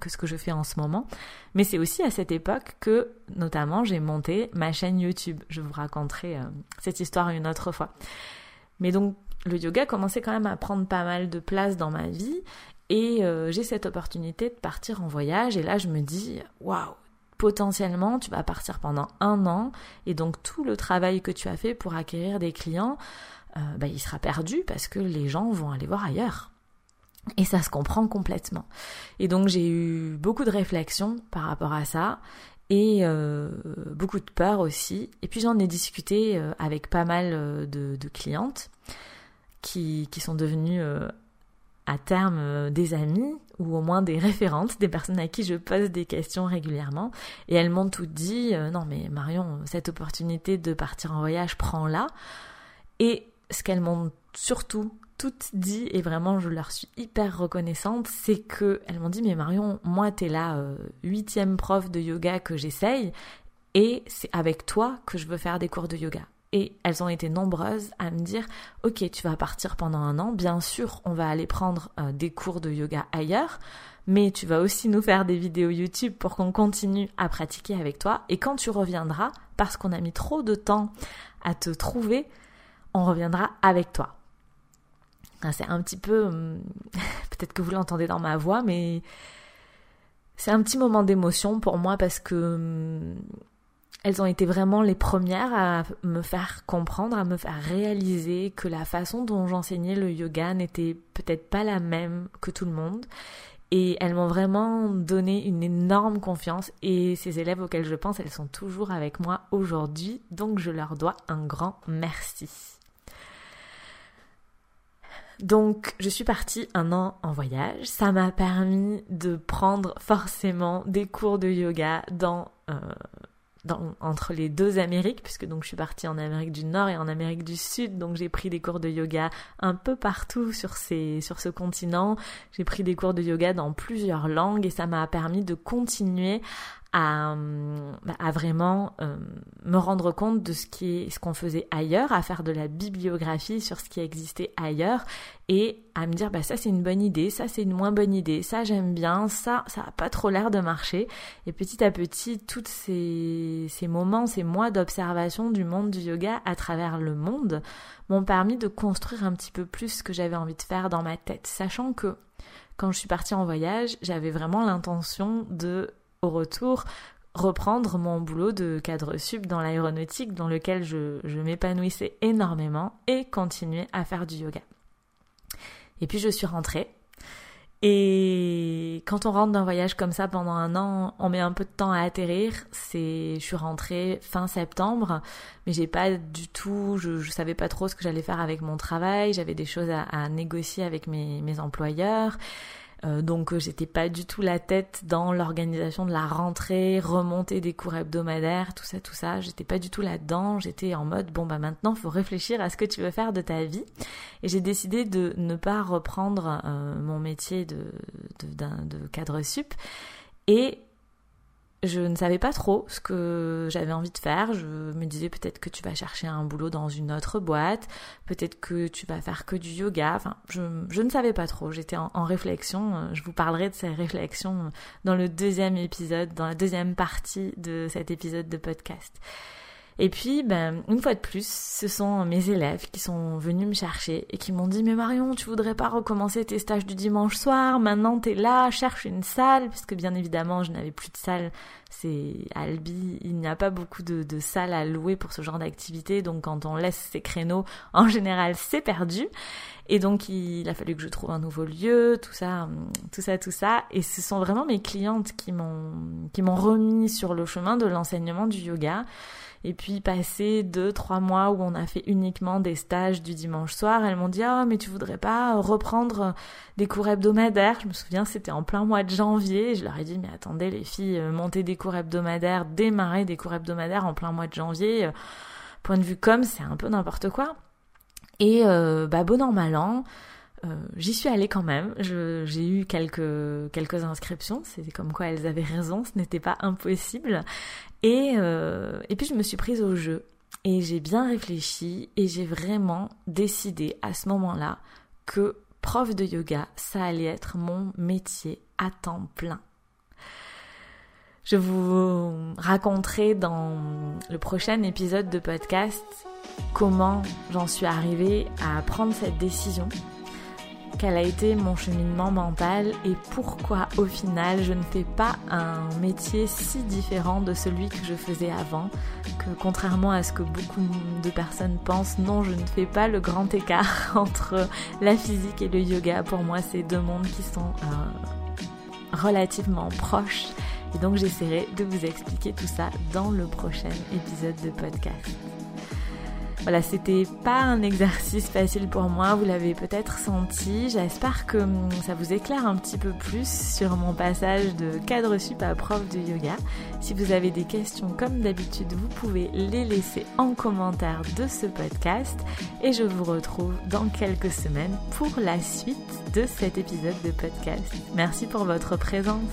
que 0.00 0.10
ce 0.10 0.18
que 0.18 0.26
je 0.26 0.36
fais 0.36 0.52
en 0.52 0.64
ce 0.64 0.78
moment. 0.78 1.06
Mais 1.54 1.64
c'est 1.64 1.78
aussi 1.78 2.02
à 2.02 2.10
cette 2.10 2.32
époque 2.32 2.76
que, 2.80 3.12
notamment, 3.36 3.84
j'ai 3.84 4.00
monté 4.00 4.50
ma 4.52 4.72
chaîne 4.72 5.00
YouTube. 5.00 5.42
Je 5.48 5.60
vous 5.60 5.72
raconterai 5.72 6.36
euh, 6.36 6.42
cette 6.80 7.00
histoire 7.00 7.30
une 7.30 7.46
autre 7.46 7.72
fois. 7.72 7.94
Mais 8.80 8.90
donc, 8.90 9.16
le 9.46 9.56
yoga 9.56 9.86
commençait 9.86 10.20
quand 10.20 10.32
même 10.32 10.46
à 10.46 10.56
prendre 10.56 10.86
pas 10.86 11.04
mal 11.04 11.30
de 11.30 11.38
place 11.38 11.76
dans 11.76 11.90
ma 11.90 12.08
vie 12.08 12.42
et 12.88 13.24
euh, 13.24 13.50
j'ai 13.50 13.62
cette 13.62 13.86
opportunité 13.86 14.50
de 14.50 14.54
partir 14.54 15.02
en 15.02 15.08
voyage 15.08 15.56
et 15.56 15.62
là 15.62 15.78
je 15.78 15.88
me 15.88 16.00
dis 16.00 16.40
waouh 16.60 16.94
potentiellement 17.38 18.18
tu 18.18 18.30
vas 18.30 18.42
partir 18.42 18.78
pendant 18.78 19.08
un 19.18 19.46
an 19.46 19.72
et 20.06 20.14
donc 20.14 20.42
tout 20.42 20.62
le 20.62 20.76
travail 20.76 21.22
que 21.22 21.32
tu 21.32 21.48
as 21.48 21.56
fait 21.56 21.74
pour 21.74 21.94
acquérir 21.94 22.38
des 22.38 22.52
clients 22.52 22.98
euh, 23.56 23.60
bah, 23.76 23.86
il 23.86 24.00
sera 24.00 24.18
perdu 24.18 24.62
parce 24.66 24.88
que 24.88 24.98
les 24.98 25.28
gens 25.28 25.50
vont 25.50 25.70
aller 25.70 25.86
voir 25.86 26.04
ailleurs 26.04 26.50
et 27.36 27.44
ça 27.44 27.62
se 27.62 27.68
comprend 27.68 28.08
complètement. 28.08 28.64
Et 29.18 29.28
donc 29.28 29.48
j'ai 29.48 29.68
eu 29.68 30.16
beaucoup 30.16 30.44
de 30.44 30.50
réflexions 30.50 31.16
par 31.30 31.44
rapport 31.44 31.72
à 31.72 31.84
ça 31.84 32.18
et 32.70 33.00
euh, 33.02 33.50
beaucoup 33.94 34.18
de 34.18 34.30
peur 34.34 34.60
aussi. 34.60 35.10
Et 35.20 35.28
puis 35.28 35.40
j'en 35.40 35.58
ai 35.58 35.66
discuté 35.66 36.38
euh, 36.38 36.52
avec 36.58 36.88
pas 36.88 37.04
mal 37.04 37.68
de, 37.68 38.08
clientes 38.12 38.70
qui, 39.60 40.08
qui, 40.10 40.20
sont 40.20 40.34
devenues 40.34 40.82
à 41.86 41.98
terme 41.98 42.70
des 42.70 42.94
amies 42.94 43.34
ou 43.58 43.76
au 43.76 43.82
moins 43.82 44.00
des 44.00 44.18
référentes, 44.18 44.80
des 44.80 44.88
personnes 44.88 45.20
à 45.20 45.28
qui 45.28 45.44
je 45.44 45.54
pose 45.54 45.90
des 45.90 46.06
questions 46.06 46.46
régulièrement. 46.46 47.10
Et 47.48 47.54
elles 47.54 47.70
m'ont 47.70 47.90
toutes 47.90 48.14
dit, 48.14 48.54
non 48.72 48.86
mais 48.88 49.10
Marion, 49.10 49.60
cette 49.66 49.90
opportunité 49.90 50.56
de 50.56 50.72
partir 50.72 51.12
en 51.12 51.20
voyage, 51.20 51.56
prends-la. 51.56 52.06
Ce 53.52 53.62
qu'elles 53.62 53.80
m'ont 53.80 54.10
surtout 54.34 54.92
toutes 55.18 55.50
dit, 55.52 55.88
et 55.92 56.02
vraiment 56.02 56.40
je 56.40 56.48
leur 56.48 56.72
suis 56.72 56.88
hyper 56.96 57.38
reconnaissante, 57.38 58.08
c'est 58.08 58.40
que 58.40 58.80
elles 58.86 58.98
m'ont 58.98 59.08
dit 59.08 59.22
mais 59.22 59.36
Marion, 59.36 59.78
moi 59.84 60.10
t'es 60.10 60.28
la 60.28 60.56
euh, 60.56 60.76
huitième 61.04 61.56
prof 61.56 61.90
de 61.90 62.00
yoga 62.00 62.40
que 62.40 62.56
j'essaye, 62.56 63.12
et 63.74 64.02
c'est 64.06 64.30
avec 64.32 64.66
toi 64.66 64.98
que 65.06 65.18
je 65.18 65.26
veux 65.26 65.36
faire 65.36 65.58
des 65.58 65.68
cours 65.68 65.88
de 65.88 65.96
yoga. 65.96 66.22
Et 66.54 66.76
elles 66.82 67.02
ont 67.02 67.08
été 67.08 67.30
nombreuses 67.30 67.92
à 67.98 68.10
me 68.10 68.18
dire, 68.18 68.44
ok, 68.82 69.10
tu 69.10 69.22
vas 69.22 69.36
partir 69.36 69.76
pendant 69.76 70.00
un 70.00 70.18
an, 70.18 70.32
bien 70.32 70.60
sûr, 70.60 71.00
on 71.06 71.14
va 71.14 71.28
aller 71.28 71.46
prendre 71.46 71.88
euh, 71.98 72.12
des 72.12 72.30
cours 72.30 72.60
de 72.60 72.70
yoga 72.70 73.06
ailleurs, 73.12 73.58
mais 74.06 74.30
tu 74.32 74.44
vas 74.44 74.60
aussi 74.60 74.88
nous 74.88 75.00
faire 75.00 75.24
des 75.24 75.38
vidéos 75.38 75.70
YouTube 75.70 76.14
pour 76.18 76.36
qu'on 76.36 76.52
continue 76.52 77.08
à 77.16 77.28
pratiquer 77.28 77.74
avec 77.74 77.98
toi. 77.98 78.22
Et 78.28 78.36
quand 78.36 78.56
tu 78.56 78.68
reviendras, 78.68 79.30
parce 79.56 79.76
qu'on 79.78 79.92
a 79.92 80.00
mis 80.00 80.12
trop 80.12 80.42
de 80.42 80.54
temps 80.54 80.92
à 81.42 81.54
te 81.54 81.70
trouver, 81.70 82.26
on 82.94 83.04
reviendra 83.04 83.50
avec 83.62 83.92
toi. 83.92 84.16
C'est 85.50 85.68
un 85.68 85.82
petit 85.82 85.96
peu, 85.96 86.26
hum, 86.26 86.60
peut-être 87.30 87.52
que 87.52 87.62
vous 87.62 87.72
l'entendez 87.72 88.06
dans 88.06 88.20
ma 88.20 88.36
voix, 88.36 88.62
mais 88.62 89.02
c'est 90.36 90.52
un 90.52 90.62
petit 90.62 90.78
moment 90.78 91.02
d'émotion 91.02 91.58
pour 91.60 91.78
moi 91.78 91.96
parce 91.96 92.20
que 92.20 92.54
hum, 92.54 93.16
elles 94.04 94.20
ont 94.20 94.26
été 94.26 94.46
vraiment 94.46 94.82
les 94.82 94.94
premières 94.94 95.54
à 95.54 95.84
me 96.02 96.22
faire 96.22 96.64
comprendre, 96.66 97.16
à 97.16 97.24
me 97.24 97.36
faire 97.36 97.60
réaliser 97.62 98.52
que 98.54 98.68
la 98.68 98.84
façon 98.84 99.24
dont 99.24 99.46
j'enseignais 99.46 99.94
le 99.94 100.10
yoga 100.10 100.54
n'était 100.54 100.96
peut-être 101.14 101.48
pas 101.48 101.62
la 101.62 101.78
même 101.78 102.28
que 102.40 102.50
tout 102.50 102.64
le 102.64 102.72
monde. 102.72 103.06
Et 103.70 103.96
elles 104.00 104.14
m'ont 104.14 104.26
vraiment 104.26 104.90
donné 104.90 105.46
une 105.46 105.62
énorme 105.62 106.20
confiance 106.20 106.72
et 106.82 107.16
ces 107.16 107.38
élèves 107.38 107.62
auxquels 107.62 107.86
je 107.86 107.94
pense, 107.94 108.20
elles 108.20 108.30
sont 108.30 108.46
toujours 108.46 108.90
avec 108.90 109.18
moi 109.18 109.42
aujourd'hui. 109.50 110.20
Donc 110.30 110.58
je 110.58 110.70
leur 110.70 110.94
dois 110.94 111.16
un 111.28 111.46
grand 111.46 111.80
merci. 111.86 112.71
Donc 115.42 115.96
je 115.98 116.08
suis 116.08 116.22
partie 116.22 116.68
un 116.72 116.92
an 116.92 117.18
en 117.24 117.32
voyage. 117.32 117.84
Ça 117.84 118.12
m'a 118.12 118.30
permis 118.30 119.02
de 119.10 119.34
prendre 119.34 119.94
forcément 119.98 120.84
des 120.86 121.06
cours 121.06 121.40
de 121.40 121.48
yoga 121.48 122.04
dans, 122.12 122.52
euh, 122.70 122.74
dans, 123.64 123.96
entre 124.00 124.34
les 124.34 124.48
deux 124.48 124.78
Amériques, 124.78 125.20
puisque 125.24 125.44
donc 125.44 125.64
je 125.64 125.68
suis 125.68 125.76
partie 125.76 126.06
en 126.06 126.16
Amérique 126.16 126.52
du 126.52 126.64
Nord 126.64 126.88
et 126.88 126.96
en 126.96 127.08
Amérique 127.08 127.42
du 127.42 127.56
Sud. 127.56 127.98
Donc 127.98 128.14
j'ai 128.14 128.28
pris 128.28 128.50
des 128.50 128.60
cours 128.60 128.78
de 128.78 128.88
yoga 128.88 129.30
un 129.58 129.74
peu 129.74 129.96
partout 129.96 130.52
sur, 130.52 130.76
ces, 130.76 131.20
sur 131.20 131.40
ce 131.40 131.48
continent. 131.48 132.14
J'ai 132.52 132.62
pris 132.62 132.84
des 132.84 132.94
cours 132.94 133.12
de 133.12 133.22
yoga 133.22 133.52
dans 133.52 133.72
plusieurs 133.72 134.28
langues 134.28 134.64
et 134.64 134.70
ça 134.70 134.86
m'a 134.86 135.04
permis 135.08 135.44
de 135.44 135.54
continuer 135.54 136.40
à, 136.92 137.34
à 138.18 138.30
vraiment 138.30 138.94
euh, 139.00 139.16
me 139.64 139.78
rendre 139.78 140.12
compte 140.12 140.42
de 140.42 140.52
ce 140.52 140.66
qui 140.66 141.10
ce 141.10 141.18
qu'on 141.18 141.32
faisait 141.32 141.66
ailleurs, 141.70 142.12
à 142.12 142.22
faire 142.22 142.42
de 142.42 142.52
la 142.52 142.68
bibliographie 142.68 143.60
sur 143.60 143.80
ce 143.80 143.88
qui 143.88 144.00
existait 144.00 144.52
ailleurs 144.56 145.04
et 145.48 145.82
à 145.94 146.06
me 146.06 146.12
dire 146.12 146.30
bah 146.30 146.42
ça 146.42 146.56
c'est 146.56 146.68
une 146.68 146.82
bonne 146.82 147.00
idée, 147.00 147.30
ça 147.30 147.48
c'est 147.48 147.62
une 147.62 147.72
moins 147.72 147.92
bonne 147.92 148.12
idée, 148.12 148.42
ça 148.42 148.64
j'aime 148.64 148.92
bien, 148.94 149.28
ça 149.28 149.64
ça 149.68 149.84
a 149.88 149.90
pas 149.92 150.10
trop 150.10 150.28
l'air 150.28 150.50
de 150.50 150.60
marcher. 150.60 151.08
Et 151.46 151.52
petit 151.52 151.82
à 151.82 151.90
petit 151.90 152.38
tous 152.38 152.64
ces, 152.66 153.66
ces 153.68 153.88
moments, 153.88 154.26
ces 154.26 154.44
mois 154.44 154.70
d'observation 154.70 155.50
du 155.50 155.64
monde 155.64 155.90
du 155.90 156.00
yoga 156.00 156.42
à 156.44 156.54
travers 156.54 156.98
le 156.98 157.14
monde 157.14 157.62
m'ont 158.10 158.24
permis 158.24 158.58
de 158.58 158.68
construire 158.68 159.24
un 159.24 159.32
petit 159.32 159.52
peu 159.52 159.64
plus 159.64 159.88
ce 159.88 160.02
que 160.02 160.12
j'avais 160.12 160.36
envie 160.36 160.54
de 160.54 160.62
faire 160.62 160.90
dans 160.90 161.02
ma 161.02 161.16
tête, 161.16 161.46
sachant 161.46 161.94
que 161.94 162.16
quand 162.76 162.92
je 162.92 162.98
suis 162.98 163.08
partie 163.08 163.34
en 163.34 163.44
voyage, 163.44 163.96
j'avais 164.02 164.30
vraiment 164.30 164.64
l'intention 164.64 165.46
de 165.50 165.90
au 166.22 166.30
retour 166.30 166.84
reprendre 167.34 167.98
mon 167.98 168.20
boulot 168.20 168.52
de 168.52 168.78
cadre 168.82 169.16
sup 169.16 169.46
dans 169.48 169.60
l'aéronautique 169.60 170.34
dans 170.34 170.46
lequel 170.46 170.84
je, 170.84 171.18
m'épanouissais 171.40 172.16
énormément 172.20 172.92
et 173.08 173.24
continuer 173.24 173.88
à 173.92 174.04
faire 174.04 174.24
du 174.24 174.36
yoga. 174.36 174.60
Et 176.00 176.06
puis 176.06 176.20
je 176.20 176.28
suis 176.28 176.46
rentrée. 176.46 176.88
Et 177.84 179.02
quand 179.06 179.26
on 179.26 179.32
rentre 179.32 179.50
d'un 179.50 179.64
voyage 179.64 179.94
comme 179.94 180.12
ça 180.12 180.28
pendant 180.28 180.52
un 180.52 180.76
an, 180.76 181.14
on 181.18 181.28
met 181.28 181.40
un 181.40 181.50
peu 181.50 181.64
de 181.64 181.70
temps 181.76 181.90
à 181.90 182.02
atterrir. 182.02 182.52
C'est, 182.70 183.34
je 183.34 183.44
suis 183.44 183.56
rentrée 183.56 184.20
fin 184.22 184.46
septembre, 184.46 185.22
mais 185.66 185.72
j'ai 185.72 185.88
pas 185.88 186.10
du 186.12 186.46
tout, 186.46 186.98
je, 186.98 187.18
je 187.18 187.30
savais 187.32 187.54
pas 187.54 187.68
trop 187.68 187.88
ce 187.88 187.96
que 187.96 188.04
j'allais 188.04 188.22
faire 188.22 188.38
avec 188.38 188.60
mon 188.60 188.76
travail. 188.76 189.32
J'avais 189.32 189.56
des 189.56 189.64
choses 189.64 189.90
à, 189.90 190.28
négocier 190.28 190.84
avec 190.84 191.08
mes, 191.08 191.42
mes 191.42 191.58
employeurs. 191.58 192.38
Euh, 193.04 193.20
donc 193.20 193.52
euh, 193.52 193.58
j'étais 193.58 193.86
pas 193.86 194.08
du 194.08 194.24
tout 194.24 194.42
la 194.42 194.58
tête 194.58 195.02
dans 195.04 195.32
l'organisation 195.32 196.06
de 196.06 196.12
la 196.12 196.26
rentrée, 196.26 197.00
remonter 197.00 197.60
des 197.60 197.72
cours 197.72 197.96
hebdomadaires, 197.96 198.74
tout 198.74 198.84
ça, 198.84 199.00
tout 199.00 199.14
ça. 199.14 199.40
J'étais 199.40 199.64
pas 199.64 199.78
du 199.78 199.90
tout 199.90 200.02
là-dedans. 200.02 200.60
J'étais 200.60 200.94
en 200.94 201.04
mode 201.04 201.32
bon 201.32 201.44
bah 201.44 201.58
maintenant 201.58 201.94
faut 201.94 202.10
réfléchir 202.10 202.60
à 202.60 202.70
ce 202.70 202.76
que 202.76 202.84
tu 202.84 203.00
veux 203.00 203.10
faire 203.10 203.32
de 203.32 203.40
ta 203.40 203.64
vie. 203.64 203.84
Et 204.42 204.48
j'ai 204.48 204.60
décidé 204.60 205.04
de 205.04 205.34
ne 205.36 205.56
pas 205.56 205.82
reprendre 205.82 206.60
euh, 206.64 206.94
mon 207.00 207.18
métier 207.18 207.64
de, 207.64 207.92
de, 208.42 208.66
de 208.86 209.06
cadre 209.08 209.42
sup 209.42 209.74
et 210.46 210.78
je 211.82 212.00
ne 212.00 212.14
savais 212.14 212.38
pas 212.38 212.52
trop 212.52 212.84
ce 212.88 213.00
que 213.00 213.68
j'avais 213.70 213.92
envie 213.92 214.10
de 214.10 214.18
faire. 214.18 214.52
Je 214.52 214.66
me 214.66 215.04
disais 215.04 215.28
peut-être 215.28 215.58
que 215.58 215.68
tu 215.68 215.82
vas 215.82 215.94
chercher 215.94 216.28
un 216.28 216.44
boulot 216.44 216.70
dans 216.70 216.88
une 216.88 217.10
autre 217.10 217.40
boîte, 217.40 217.88
peut-être 218.26 218.60
que 218.60 218.86
tu 218.86 219.06
vas 219.06 219.20
faire 219.20 219.44
que 219.44 219.56
du 219.56 219.70
yoga. 219.70 220.14
Enfin, 220.14 220.36
je, 220.48 220.62
ne 221.02 221.10
savais 221.10 221.32
pas 221.32 221.46
trop. 221.46 221.72
J'étais 221.72 221.96
en, 221.96 222.10
en, 222.14 222.24
réflexion. 222.24 223.12
Je 223.14 223.22
vous 223.22 223.32
parlerai 223.32 223.68
de 223.68 223.74
ces 223.74 223.88
réflexions 223.88 224.70
dans 225.04 225.16
le 225.16 225.28
deuxième 225.28 225.76
épisode, 225.76 226.34
dans 226.34 226.46
la 226.46 226.54
deuxième 226.54 226.94
partie 226.94 227.52
de 227.56 227.88
cet 227.90 228.10
épisode 228.10 228.48
de 228.48 228.56
podcast. 228.56 229.20
Et 229.98 230.08
puis, 230.08 230.42
ben, 230.42 230.82
une 230.88 231.00
fois 231.00 231.14
de 231.14 231.20
plus, 231.20 231.46
ce 231.46 231.86
sont 231.86 232.24
mes 232.24 232.48
élèves 232.48 232.90
qui 232.90 232.98
sont 232.98 233.36
venus 233.38 233.68
me 233.68 233.74
chercher 233.74 234.26
et 234.30 234.38
qui 234.38 234.52
m'ont 234.52 234.66
dit 234.66 234.82
Mais 234.82 234.94
Marion, 234.94 235.34
tu 235.34 235.46
voudrais 235.46 235.74
pas 235.74 235.88
recommencer 235.88 236.44
tes 236.44 236.58
stages 236.58 236.86
du 236.86 236.94
dimanche 236.94 237.36
soir? 237.36 237.78
Maintenant, 237.78 238.18
t'es 238.18 238.34
là, 238.34 238.70
cherche 238.70 239.04
une 239.04 239.22
salle, 239.22 239.68
puisque 239.68 239.94
bien 239.94 240.14
évidemment, 240.14 240.62
je 240.62 240.72
n'avais 240.72 240.90
plus 240.90 241.10
de 241.10 241.16
salle. 241.16 241.52
C'est 241.90 242.46
Albi, 242.54 243.18
il 243.20 243.36
n'y 243.36 243.46
a 243.46 243.54
pas 243.54 243.68
beaucoup 243.68 244.02
de, 244.02 244.24
salles 244.40 244.72
à 244.72 244.84
louer 244.86 245.14
pour 245.14 245.32
ce 245.32 245.42
genre 245.42 245.58
d'activité, 245.58 246.22
donc 246.22 246.44
quand 246.44 246.64
on 246.64 246.74
laisse 246.74 247.08
ces 247.12 247.20
créneaux, 247.20 247.66
en 247.92 248.08
général, 248.08 248.54
c'est 248.56 248.80
perdu. 248.80 249.28
Et 249.88 249.98
donc, 249.98 250.28
il 250.28 250.66
a 250.68 250.74
fallu 250.74 250.96
que 250.96 251.02
je 251.02 251.08
trouve 251.08 251.30
un 251.32 251.38
nouveau 251.38 251.64
lieu, 251.64 252.18
tout 252.20 252.32
ça, 252.32 252.68
tout 253.12 253.20
ça, 253.20 253.36
tout 253.36 253.50
ça. 253.50 253.84
Et 253.90 254.00
ce 254.00 254.22
sont 254.22 254.38
vraiment 254.38 254.64
mes 254.64 254.80
clientes 254.80 255.32
qui 255.36 255.52
m'ont, 255.52 255.92
qui 256.32 256.40
m'ont 256.40 256.54
remis 256.54 257.10
sur 257.10 257.34
le 257.34 257.44
chemin 257.44 257.76
de 257.76 257.86
l'enseignement 257.86 258.46
du 258.46 258.58
yoga. 258.58 259.04
Et 259.64 259.74
puis 259.74 260.00
passé 260.00 260.62
deux, 260.62 260.92
trois 260.92 261.20
mois 261.20 261.50
où 261.50 261.62
on 261.62 261.74
a 261.74 261.86
fait 261.86 262.02
uniquement 262.06 262.58
des 262.58 262.74
stages 262.74 263.22
du 263.22 263.34
dimanche 263.34 263.74
soir, 263.74 264.04
elles 264.04 264.16
m'ont 264.16 264.28
dit 264.28 264.42
ah 264.42 264.64
mais 264.66 264.76
tu 264.76 264.90
voudrais 264.90 265.18
pas 265.18 265.54
reprendre 265.60 266.34
des 266.76 266.86
cours 266.86 267.08
hebdomadaires? 267.08 267.78
Je 267.80 267.88
me 267.88 267.92
souviens 267.92 268.24
c'était 268.24 268.50
en 268.50 268.62
plein 268.62 268.84
mois 268.84 269.04
de 269.04 269.10
janvier. 269.10 269.74
je 269.74 269.84
leur 269.84 269.98
ai 269.98 270.04
dit 270.04 270.18
mais 270.18 270.30
attendez 270.34 270.70
les 270.70 270.84
filles, 270.84 271.18
euh, 271.18 271.30
monter 271.30 271.62
des 271.62 271.76
cours 271.76 271.94
hebdomadaires, 271.94 272.64
démarrer 272.64 273.24
des 273.24 273.36
cours 273.36 273.54
hebdomadaires 273.54 274.06
en 274.06 274.14
plein 274.14 274.32
mois 274.32 274.48
de 274.48 274.54
janvier, 274.54 275.06
euh, 275.06 275.10
point 275.82 275.98
de 275.98 276.02
vue 276.02 276.16
comme 276.16 276.42
c'est 276.42 276.64
un 276.64 276.76
peu 276.76 276.88
n'importe 276.88 277.28
quoi. 277.30 277.54
Et 278.40 278.62
euh, 278.66 279.06
bah 279.06 279.24
bon 279.24 279.40
an 279.42 280.04
euh, 280.64 280.76
j'y 280.96 281.12
suis 281.12 281.28
allée 281.28 281.48
quand 281.48 281.62
même. 281.62 281.94
J'ai 281.98 282.68
eu 282.68 282.84
quelques 282.86 283.70
quelques 283.72 284.04
inscriptions. 284.04 284.62
C'était 284.64 284.92
comme 284.92 285.12
quoi 285.12 285.26
elles 285.26 285.46
avaient 285.46 285.62
raison. 285.62 286.04
Ce 286.04 286.16
n'était 286.16 286.40
pas 286.40 286.56
impossible. 286.60 287.40
Et 288.02 288.34
euh, 288.36 289.00
et 289.08 289.16
puis 289.16 289.26
je 289.26 289.34
me 289.34 289.42
suis 289.42 289.56
prise 289.56 289.82
au 289.82 289.94
jeu. 289.94 290.24
Et 290.64 290.80
j'ai 290.80 291.00
bien 291.00 291.28
réfléchi. 291.28 292.10
Et 292.16 292.28
j'ai 292.28 292.44
vraiment 292.44 293.08
décidé 293.26 293.96
à 294.02 294.14
ce 294.14 294.28
moment-là 294.28 294.78
que 295.26 295.56
prof 295.80 296.14
de 296.14 296.24
yoga, 296.24 296.68
ça 296.76 297.04
allait 297.04 297.24
être 297.24 297.56
mon 297.56 297.92
métier 297.96 298.60
à 298.78 298.90
temps 298.90 299.28
plein. 299.34 299.60
Je 301.44 301.56
vous 301.56 302.54
raconterai 302.56 303.34
dans 303.34 303.76
le 304.30 304.38
prochain 304.38 304.80
épisode 304.84 305.28
de 305.28 305.40
podcast 305.40 306.04
comment 306.72 307.22
j'en 307.50 307.66
suis 307.66 307.86
arrivée 307.86 308.46
à 308.64 308.80
prendre 308.82 309.12
cette 309.12 309.38
décision 309.38 309.88
quel 311.02 311.16
a 311.16 311.22
été 311.22 311.56
mon 311.56 311.74
cheminement 311.74 312.30
mental 312.30 312.92
et 313.04 313.16
pourquoi 313.32 313.88
au 313.96 314.04
final 314.04 314.62
je 314.62 314.72
ne 314.72 314.84
fais 314.84 315.02
pas 315.02 315.34
un 315.50 315.92
métier 316.00 316.46
si 316.46 316.78
différent 316.84 317.40
de 317.40 317.54
celui 317.54 317.88
que 317.88 317.96
je 318.04 318.14
faisais 318.14 318.52
avant, 318.52 318.88
que 319.40 319.50
contrairement 319.58 320.12
à 320.12 320.22
ce 320.22 320.32
que 320.32 320.44
beaucoup 320.44 320.86
de 321.24 321.30
personnes 321.30 321.76
pensent, 321.84 322.18
non, 322.18 322.44
je 322.44 322.52
ne 322.52 322.66
fais 322.76 322.86
pas 322.86 323.08
le 323.08 323.18
grand 323.18 323.52
écart 323.52 324.12
entre 324.14 324.68
la 325.00 325.16
physique 325.16 325.60
et 325.60 325.68
le 325.68 325.80
yoga. 325.80 326.22
Pour 326.22 326.44
moi, 326.44 326.58
c'est 326.62 326.84
deux 326.84 327.00
mondes 327.00 327.26
qui 327.26 327.42
sont 327.42 327.72
euh, 327.82 329.16
relativement 329.16 329.88
proches. 329.98 330.50
Et 330.94 330.98
donc 330.98 331.16
j'essaierai 331.16 331.66
de 331.76 331.82
vous 331.82 332.04
expliquer 332.04 332.52
tout 332.52 332.68
ça 332.68 332.90
dans 333.12 333.32
le 333.32 333.46
prochain 333.46 333.90
épisode 334.14 334.54
de 334.62 334.70
podcast. 334.70 335.36
Voilà, 336.62 336.80
c'était 336.80 337.24
pas 337.42 337.60
un 337.60 337.82
exercice 337.82 338.48
facile 338.48 338.86
pour 338.86 339.08
moi, 339.08 339.34
vous 339.34 339.44
l'avez 339.44 339.74
peut-être 339.74 340.18
senti. 340.18 340.90
J'espère 340.90 341.44
que 341.44 341.58
hum, 341.58 341.90
ça 342.06 342.14
vous 342.14 342.32
éclaire 342.32 342.66
un 342.68 342.76
petit 342.76 342.98
peu 342.98 343.10
plus 343.10 343.48
sur 343.48 343.96
mon 343.96 344.14
passage 344.14 344.76
de 344.76 344.98
cadre 345.04 345.38
sup 345.38 345.60
à 345.60 345.74
prof 345.74 346.08
de 346.10 346.18
yoga. 346.18 346.54
Si 347.00 347.14
vous 347.14 347.32
avez 347.32 347.50
des 347.50 347.64
questions 347.64 348.10
comme 348.16 348.38
d'habitude, 348.38 348.92
vous 348.92 349.08
pouvez 349.08 349.50
les 349.52 349.84
laisser 349.84 350.24
en 350.38 350.54
commentaire 350.54 351.22
de 351.36 351.48
ce 351.48 351.66
podcast 351.66 352.38
et 352.80 352.92
je 352.92 353.02
vous 353.02 353.24
retrouve 353.24 353.74
dans 353.88 354.06
quelques 354.06 354.52
semaines 354.52 354.96
pour 355.16 355.30
la 355.38 355.58
suite 355.58 355.96
de 356.32 356.44
cet 356.46 356.78
épisode 356.78 357.20
de 357.24 357.32
podcast. 357.32 357.92
Merci 358.14 358.46
pour 358.46 358.64
votre 358.64 358.96
présence. 358.96 359.50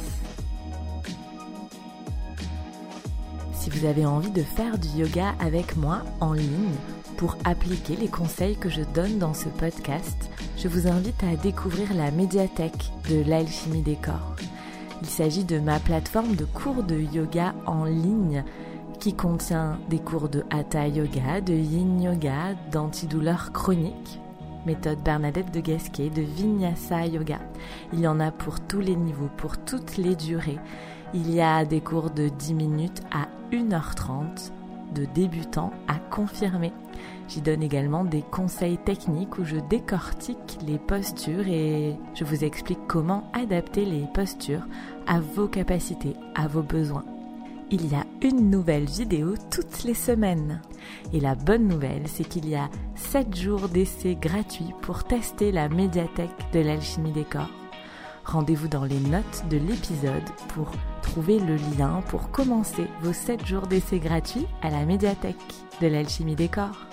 Si 3.53 3.71
vous 3.71 3.85
avez 3.85 4.05
envie 4.05 4.31
de 4.31 4.43
faire 4.43 4.77
du 4.77 4.87
yoga 4.89 5.33
avec 5.39 5.75
moi 5.75 6.03
en 6.21 6.33
ligne, 6.33 6.75
pour 7.17 7.37
appliquer 7.43 7.95
les 7.95 8.07
conseils 8.07 8.55
que 8.55 8.69
je 8.69 8.81
donne 8.93 9.19
dans 9.19 9.33
ce 9.33 9.49
podcast, 9.49 10.29
je 10.57 10.67
vous 10.67 10.87
invite 10.87 11.23
à 11.23 11.35
découvrir 11.35 11.93
la 11.93 12.11
médiathèque 12.11 12.91
de 13.09 13.23
l'alchimie 13.27 13.81
des 13.81 13.95
corps. 13.95 14.35
Il 15.01 15.07
s'agit 15.07 15.45
de 15.45 15.59
ma 15.59 15.79
plateforme 15.79 16.35
de 16.35 16.45
cours 16.45 16.83
de 16.83 16.99
yoga 16.99 17.53
en 17.65 17.85
ligne 17.85 18.43
qui 18.99 19.13
contient 19.13 19.79
des 19.89 19.99
cours 19.99 20.27
de 20.27 20.43
hatha 20.49 20.87
yoga, 20.87 21.39
de 21.41 21.53
yin 21.53 22.01
yoga, 22.01 22.53
d'antidouleur 22.71 23.51
chronique, 23.53 24.19
méthode 24.65 25.01
Bernadette 25.03 25.51
de 25.51 25.61
Gasquet, 25.61 26.09
de 26.09 26.21
vinyasa 26.21 27.05
yoga. 27.05 27.39
Il 27.93 28.01
y 28.01 28.07
en 28.07 28.19
a 28.19 28.31
pour 28.31 28.59
tous 28.59 28.81
les 28.81 28.95
niveaux, 28.95 29.29
pour 29.37 29.57
toutes 29.57 29.97
les 29.97 30.15
durées. 30.15 30.59
Il 31.13 31.33
y 31.33 31.41
a 31.41 31.63
des 31.65 31.81
cours 31.81 32.09
de 32.11 32.27
10 32.27 32.53
minutes 32.53 33.01
à 33.11 33.27
1h30, 33.55 34.51
de 34.93 35.05
débutants 35.05 35.71
à 35.87 35.95
confirmés. 35.95 36.73
J'y 37.27 37.41
donne 37.41 37.61
également 37.61 38.03
des 38.03 38.21
conseils 38.21 38.77
techniques 38.77 39.37
où 39.37 39.45
je 39.45 39.57
décortique 39.57 40.57
les 40.65 40.79
postures 40.79 41.47
et 41.47 41.95
je 42.15 42.23
vous 42.23 42.43
explique 42.43 42.79
comment 42.87 43.29
adapter 43.33 43.85
les 43.85 44.05
postures 44.13 44.65
à 45.07 45.19
vos 45.19 45.47
capacités, 45.47 46.15
à 46.35 46.47
vos 46.47 46.63
besoins. 46.63 47.05
Il 47.71 47.91
y 47.91 47.93
a 47.93 48.03
une 48.23 48.49
nouvelle 48.49 48.85
vidéo 48.85 49.35
toutes 49.51 49.83
les 49.83 49.93
semaines. 49.93 50.59
Et 51.13 51.19
la 51.19 51.35
bonne 51.35 51.67
nouvelle, 51.67 52.07
c'est 52.07 52.27
qu'il 52.27 52.49
y 52.49 52.55
a 52.55 52.67
7 52.95 53.35
jours 53.35 53.69
d'essai 53.69 54.15
gratuits 54.15 54.73
pour 54.81 55.03
tester 55.03 55.51
la 55.51 55.69
médiathèque 55.69 56.51
de 56.51 56.61
l'alchimie 56.61 57.11
des 57.11 57.25
corps. 57.25 57.51
Rendez-vous 58.25 58.67
dans 58.67 58.85
les 58.85 58.99
notes 58.99 59.43
de 59.51 59.57
l'épisode 59.57 60.29
pour 60.49 60.71
trouver 60.99 61.39
le 61.39 61.55
lien 61.55 62.01
pour 62.07 62.31
commencer 62.31 62.87
vos 63.01 63.13
7 63.13 63.45
jours 63.45 63.67
d'essai 63.67 63.99
gratuits 63.99 64.47
à 64.61 64.69
la 64.69 64.85
médiathèque 64.85 65.35
de 65.81 65.87
l'alchimie 65.87 66.35
des 66.35 66.47
corps. 66.47 66.88